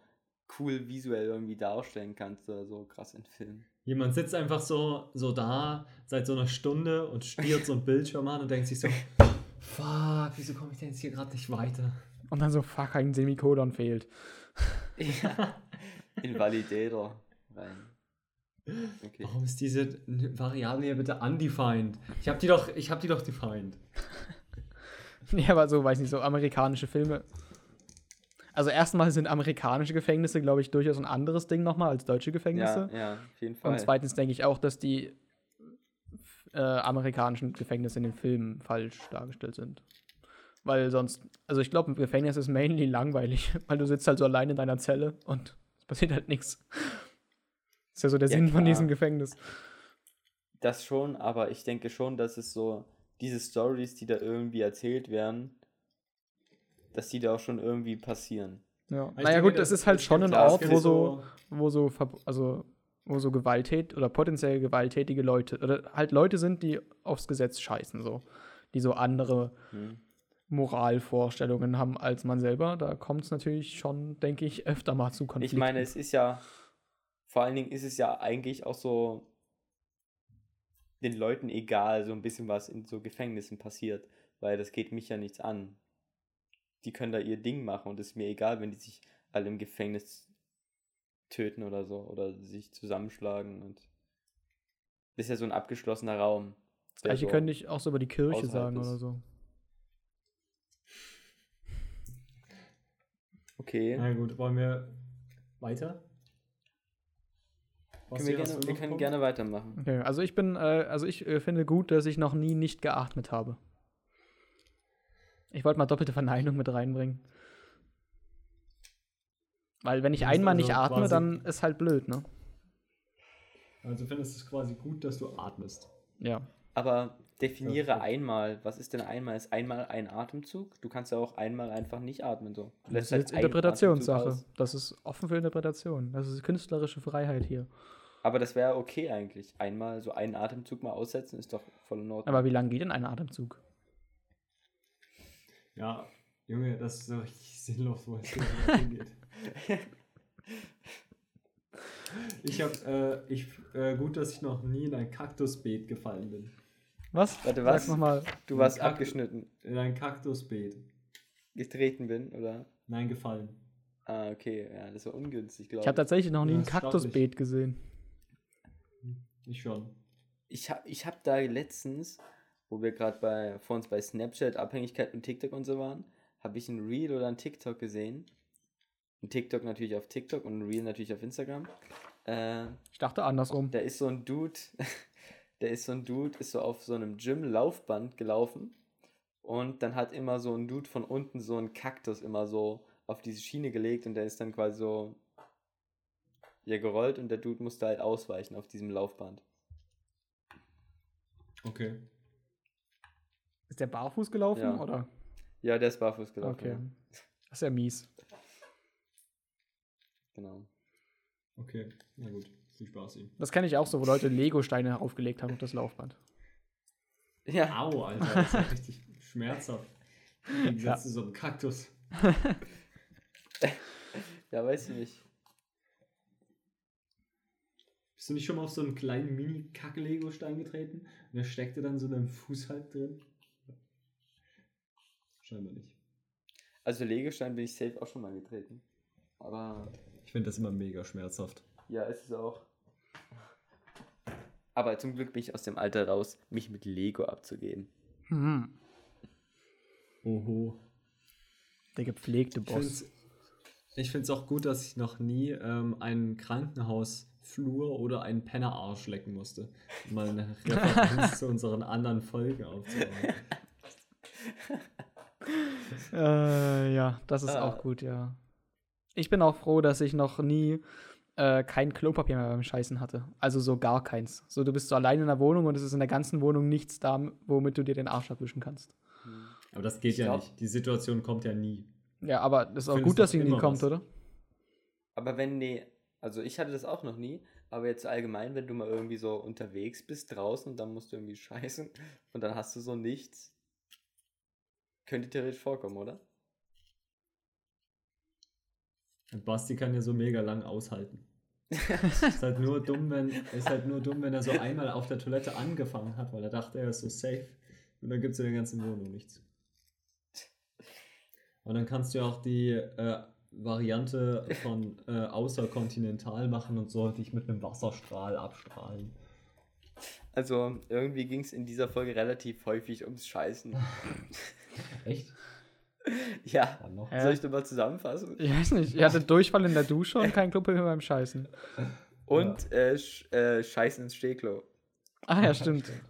[0.59, 3.65] cool visuell irgendwie darstellen kannst oder so krass in Filmen.
[3.85, 8.27] Jemand sitzt einfach so, so da seit so einer Stunde und stiert so ein Bildschirm
[8.27, 8.89] an und denkt sich so,
[9.61, 11.91] fuck, wieso komme ich denn jetzt hier gerade nicht weiter?
[12.29, 14.07] Und dann so, fuck, ein Semikolon fehlt.
[14.97, 15.55] Ja.
[16.23, 17.15] Invalidator
[17.55, 17.91] rein.
[19.03, 19.23] Okay.
[19.23, 21.97] Warum ist diese Variable hier bitte undefined?
[22.21, 23.77] Ich habe die doch, ich habe die doch defined.
[25.33, 27.23] Ja, aber so, weiß nicht, so amerikanische Filme.
[28.53, 32.89] Also erstmal sind amerikanische Gefängnisse, glaube ich, durchaus ein anderes Ding nochmal als deutsche Gefängnisse.
[32.91, 33.71] Ja, ja, auf jeden Fall.
[33.71, 35.13] Und zweitens denke ich auch, dass die
[36.53, 39.81] äh, amerikanischen Gefängnisse in den Filmen falsch dargestellt sind.
[40.63, 44.25] Weil sonst, also ich glaube, im Gefängnis ist mainly langweilig, weil du sitzt halt so
[44.25, 46.63] allein in deiner Zelle und es passiert halt nichts.
[47.93, 48.65] Ist ja so der Ja, Sinn von klar.
[48.65, 49.35] diesem Gefängnis.
[50.59, 52.85] Das schon, aber ich denke schon, dass es so,
[53.19, 55.55] diese Stories, die da irgendwie erzählt werden,
[56.93, 58.61] dass die da auch schon irgendwie passieren.
[58.89, 59.09] Ja.
[59.09, 61.91] Ich Naja denke, gut, das das- ist halt schon ein Ort, wo so, wo so,
[62.25, 62.65] also
[63.11, 68.01] wo so Gewaltät oder potenziell gewalttätige Leute oder halt Leute sind, die aufs Gesetz scheißen,
[68.03, 68.23] so.
[68.73, 69.97] Die so andere Hm.
[70.47, 72.75] Moralvorstellungen haben als man selber.
[72.77, 75.59] Da kommt es natürlich schon, denke ich, öfter mal zu Ich Konflikten.
[75.59, 76.41] meine, es ist ja,
[77.25, 79.27] vor allen Dingen ist es ja eigentlich auch so
[81.01, 84.07] den Leuten egal, so ein bisschen was in so Gefängnissen passiert,
[84.39, 85.77] weil das geht mich ja nichts an.
[86.85, 89.01] Die können da ihr Ding machen und es ist mir egal, wenn die sich
[89.31, 90.30] alle im Gefängnis
[91.31, 93.79] töten oder so oder sich zusammenschlagen und
[95.15, 96.55] das ist ja so ein abgeschlossener Raum.
[96.93, 98.87] das gleiche so- könnte ich auch so über die Kirche sagen ist.
[98.87, 99.21] oder so.
[103.57, 103.95] Okay.
[103.97, 104.87] Na gut, wollen wir
[105.59, 106.03] weiter?
[108.09, 109.77] Können wir, gerne, wir können gerne weitermachen.
[109.79, 112.81] Okay, also ich bin, äh, also ich äh, finde gut, dass ich noch nie nicht
[112.81, 113.57] geatmet habe.
[115.49, 117.23] Ich wollte mal doppelte Verneinung mit reinbringen.
[119.83, 122.23] Weil wenn ich einmal also nicht atme, dann ist halt blöd, ne?
[123.83, 125.89] Also findest du es quasi gut, dass du atmest.
[126.19, 126.41] Ja.
[126.75, 128.59] Aber definiere einmal.
[128.63, 129.35] Was ist denn einmal?
[129.35, 130.79] Ist einmal ein Atemzug?
[130.81, 132.71] Du kannst ja auch einmal einfach nicht atmen so.
[132.87, 134.37] Du Das ist halt jetzt Interpretationssache.
[134.55, 136.11] Das ist offen für Interpretation.
[136.13, 137.65] Das ist künstlerische Freiheit hier.
[138.23, 139.55] Aber das wäre okay eigentlich.
[139.57, 142.27] Einmal so einen Atemzug mal aussetzen ist doch voll in Ordnung.
[142.33, 143.59] Aber wie lange geht denn ein Atemzug?
[145.75, 146.05] Ja,
[146.47, 148.29] Junge, das ist so richtig sinnlos, wo es
[148.77, 149.07] hingeht.
[152.43, 156.51] Ich habe, äh, ich, äh, gut, dass ich noch nie in ein Kaktusbeet gefallen bin.
[157.13, 157.43] Was?
[157.45, 157.87] Warte, Sag was?
[157.87, 158.23] nochmal.
[158.47, 160.75] du warst Kack- abgeschnitten, In ein Kaktusbeet.
[161.55, 162.65] getreten bin, oder?
[162.87, 163.49] Nein, gefallen.
[164.05, 164.69] Ah, okay.
[164.73, 166.65] Ja, das war ungünstig, glaube Ich habe tatsächlich noch nie Ja, ein.
[166.65, 167.77] Kaktusbeet gesehen.
[169.45, 169.89] Ich schon.
[170.49, 172.17] ich habe ich hab da letztens,
[172.69, 176.03] wo wir gerade bei vor uns bei Snapchat, Abhängigkeit und TikTok und so waren,
[176.43, 178.25] habe ich ein Reel oder ein TikTok gesehen.
[179.23, 181.67] Ein TikTok natürlich auf TikTok und ein Reel natürlich auf Instagram.
[182.25, 183.69] Äh, Ich dachte andersrum.
[183.71, 184.59] da ist so ein Dude,
[185.61, 188.73] der ist so ein Dude, ist so auf so einem Gym-Laufband gelaufen
[189.43, 193.21] und dann hat immer so ein Dude von unten so einen Kaktus immer so auf
[193.21, 195.15] diese Schiene gelegt und der ist dann quasi so
[196.65, 199.41] ja gerollt und der Dude musste halt ausweichen auf diesem Laufband.
[201.63, 201.99] Okay.
[203.69, 204.79] Ist der barfuß gelaufen Ja.
[204.79, 205.07] oder?
[205.61, 206.53] Ja, der ist barfuß gelaufen.
[206.53, 206.77] Okay.
[207.49, 208.07] Das ist ja mies.
[210.33, 210.67] Genau.
[211.57, 212.49] Okay, na gut.
[212.73, 213.31] Viel Spaß ihm.
[213.37, 216.17] Das kenne ich auch so, wo Leute Lego-Steine aufgelegt haben auf das Laufband.
[217.45, 219.89] Ja, Au, Alter, das ist ja richtig schmerzhaft.
[220.47, 220.95] Im Gegensatz Ja.
[221.03, 221.91] zu so einem Kaktus.
[224.51, 225.25] ja, weiß ich nicht.
[228.15, 230.99] Bist du nicht schon mal auf so einen kleinen Mini-Kack-Lego-Stein getreten?
[230.99, 233.19] Und der steckte dann so in deinem Fuß halt drin?
[235.51, 235.87] Scheinbar nicht.
[236.85, 238.81] Also Legostein bin ich safe auch schon mal getreten.
[239.39, 239.91] Aber
[240.25, 241.61] Ich finde das immer mega schmerzhaft.
[241.89, 242.65] ja, ist es auch.
[244.73, 247.89] Aber zum Glück bin ich aus dem Alter raus, mich mit Lego abzugeben.
[248.27, 248.69] Hm.
[250.23, 250.79] Oho.
[251.97, 253.03] Der gepflegte Boss.
[253.97, 259.07] Ich finde es auch gut, dass ich noch nie ähm, einen Krankenhausflur oder einen Pennerarsch
[259.07, 259.67] lecken musste.
[260.07, 263.33] Um mal eine Referenz zu unseren anderen Folgen aufzubauen.
[266.13, 267.63] Äh, ja, das ist Ah.
[267.67, 268.35] auch gut, ja.
[269.15, 270.79] Ich bin auch froh, dass ich noch nie
[271.37, 273.25] äh, kein Klopapier mehr beim Scheißen hatte.
[273.39, 274.43] Also so gar keins.
[274.47, 276.69] So, du bist so allein in der Wohnung und es ist in der ganzen Wohnung
[276.69, 278.95] nichts da, womit du dir den Arsch abwischen kannst.
[279.73, 280.59] Aber das geht Ich ja glaub- nicht.
[280.59, 281.85] Die Situation kommt ja nie.
[282.21, 283.83] Ja, aber das ist auch gut, dass sie nie kommt, was.
[283.83, 284.01] oder?
[285.15, 285.85] Aber wenn, nee,
[286.21, 289.35] also ich hatte das auch noch nie, aber jetzt allgemein, wenn du mal irgendwie so
[289.35, 291.89] unterwegs bist draußen und dann musst du irgendwie scheißen
[292.33, 293.53] und dann hast du so nichts,
[295.11, 296.21] könnte theoretisch vorkommen, oder?
[299.33, 301.27] Und Basti kann ja so mega lang aushalten.
[301.69, 305.19] ist halt nur dumm, wenn ist halt nur dumm, wenn er so einmal auf der
[305.19, 307.49] Toilette angefangen hat, weil er dachte, er ist so safe.
[307.99, 309.43] Und dann gibt es in der ganzen Wohnung nichts.
[311.63, 317.11] Und dann kannst du ja auch die äh, Variante von äh, außerkontinental machen und so
[317.11, 319.13] dich mit einem Wasserstrahl abstrahlen.
[320.31, 323.75] Also irgendwie ging es in dieser Folge relativ häufig ums Scheißen.
[325.05, 325.31] Echt?
[326.45, 326.79] ja.
[327.09, 327.21] Hä?
[327.21, 328.35] soll ich das mal zusammenfassen?
[328.39, 328.95] Ich weiß nicht.
[328.95, 331.47] Ihr hattet Durchfall in der Dusche und kein Klopapier beim Scheißen.
[332.25, 334.63] Und äh, sch äh, Scheißen ins Stehklo.
[335.27, 335.91] Ah ja, stimmt.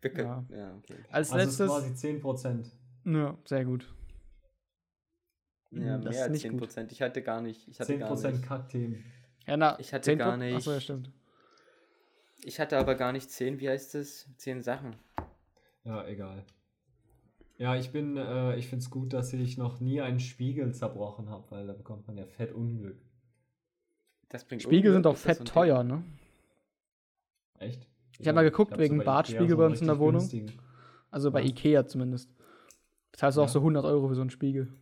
[0.00, 0.74] Wir können, ja.
[0.76, 0.96] okay.
[1.10, 1.68] Als Also letztes.
[1.68, 2.70] quasi 10%.
[3.06, 3.92] Ja, sehr gut.
[5.70, 6.70] Ja, Das ist mehr als nicht gut.
[6.70, 6.92] 10%.
[6.92, 7.66] Ich hatte gar nicht.
[7.68, 8.42] Ich hatte gar 10% nicht.
[8.46, 9.04] Kackthemen.
[9.46, 11.10] Ja, na, Ich hatte 10 gar Pro- nicht- Achso, ja, stimmt.
[12.42, 14.28] Ich hatte aber gar nicht 10, wie heißt es?
[14.36, 14.96] 10 Sachen.
[15.84, 16.44] Ja, egal.
[17.58, 21.28] Ja, ich bin, äh, ich finde es gut, dass ich noch nie einen Spiegel zerbrochen
[21.30, 22.98] habe, weil da bekommt man ja fett Unglück.
[24.28, 26.02] Das bringt Spiegel sind Unglück, doch ist das fett teuer, ne?
[27.58, 27.86] Echt?
[28.18, 30.20] Ich hab mal geguckt wegen Bartspiegel bei uns in der Wohnung.
[30.20, 30.52] günstigen.
[31.10, 31.46] Also bei Ja.
[31.48, 32.28] Ikea zumindest.
[33.12, 33.48] Du auch Ja.
[33.48, 34.72] so 100 Euro für so einen Spiegel.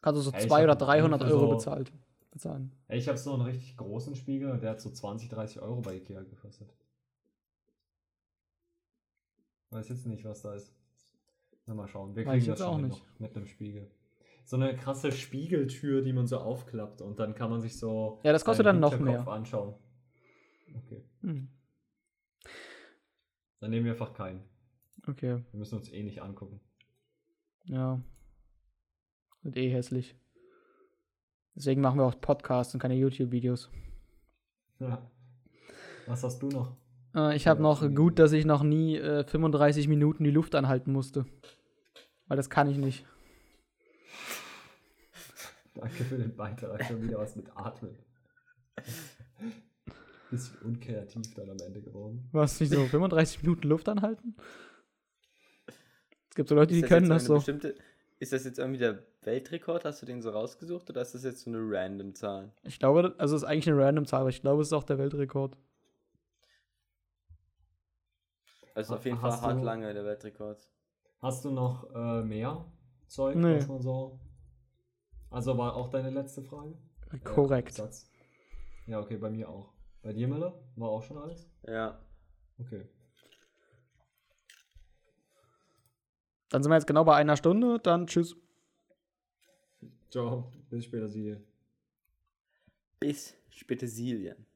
[0.00, 1.92] Kannst du so Ja, ich 200 hab oder 300 ungefähr Euro so- bezahlt,
[2.30, 2.70] bezahlen.
[2.88, 5.80] Ey, Ich habe so einen richtig großen Spiegel und der hat so 20, 30 Euro
[5.80, 6.68] bei Ikea gekostet.
[9.74, 10.72] Weiß jetzt nicht, was da ist.
[11.66, 12.14] Na, mal schauen.
[12.14, 12.90] Wir kriegen das schon auch nicht.
[12.90, 13.90] noch mit einem Spiegel.
[14.44, 18.20] So eine krasse Spiegeltür, die man so aufklappt und dann kann man sich so.
[18.22, 19.26] Ja, das kostet dann noch mehr.
[19.26, 19.74] anschauen.
[20.76, 21.02] Okay.
[21.22, 21.48] Hm.
[23.58, 24.44] Dann nehmen wir einfach keinen.
[25.08, 26.60] Okay, Wir müssen uns eh nicht angucken.
[27.64, 28.00] ja.
[29.42, 30.16] Wird eh hässlich.
[31.56, 33.70] Deswegen machen wir auch Podcasts und keine YouTube-Videos.
[34.78, 35.10] Ja.
[36.06, 36.76] Was hast du noch?
[37.14, 40.92] Äh, ich habe noch gut, dass ich noch nie äh, 35 Minuten die Luft anhalten
[40.92, 41.26] musste.
[42.26, 43.04] Weil das kann ich nicht.
[45.74, 46.84] Danke für den Beitrag.
[46.84, 47.96] Schon wieder was mit Atmen.
[50.30, 52.28] Bisschen unkreativ dann am Ende geworden.
[52.32, 54.34] Was, nicht so 35 Minuten Luft anhalten?
[56.30, 57.34] Es gibt so Leute, die können das so.
[57.34, 57.76] Bestimmte,
[58.18, 59.84] ist das jetzt irgendwie der Weltrekord?
[59.84, 62.50] Hast du den so rausgesucht oder ist das jetzt so eine random Zahl?
[62.64, 64.82] Ich glaube, also es ist eigentlich eine random Zahl, aber ich glaube, es ist auch
[64.82, 65.56] der Weltrekord.
[68.74, 70.68] Also auf jeden hast Fall hart du- lange der Weltrekord.
[71.20, 72.64] Hast du noch äh, mehr
[73.06, 73.56] Zeug, Nee.
[73.56, 74.20] was man so.
[75.30, 76.76] Also war auch deine letzte Frage?
[77.12, 77.72] Ja, Korrekt.
[77.74, 78.10] Satz.
[78.86, 79.72] Ja, okay, bei mir auch.
[80.02, 80.60] Bei dir, Müller?
[80.76, 81.48] War auch schon alles?
[81.66, 81.98] Ja.
[82.58, 82.86] Okay.
[86.50, 87.78] Dann sind wir jetzt genau bei einer Stunde.
[87.80, 88.36] Dann tschüss.
[90.10, 90.52] Ciao.
[90.70, 91.36] Bis später, Sie.
[93.00, 93.34] Bis
[93.66, 94.46] Petersilien.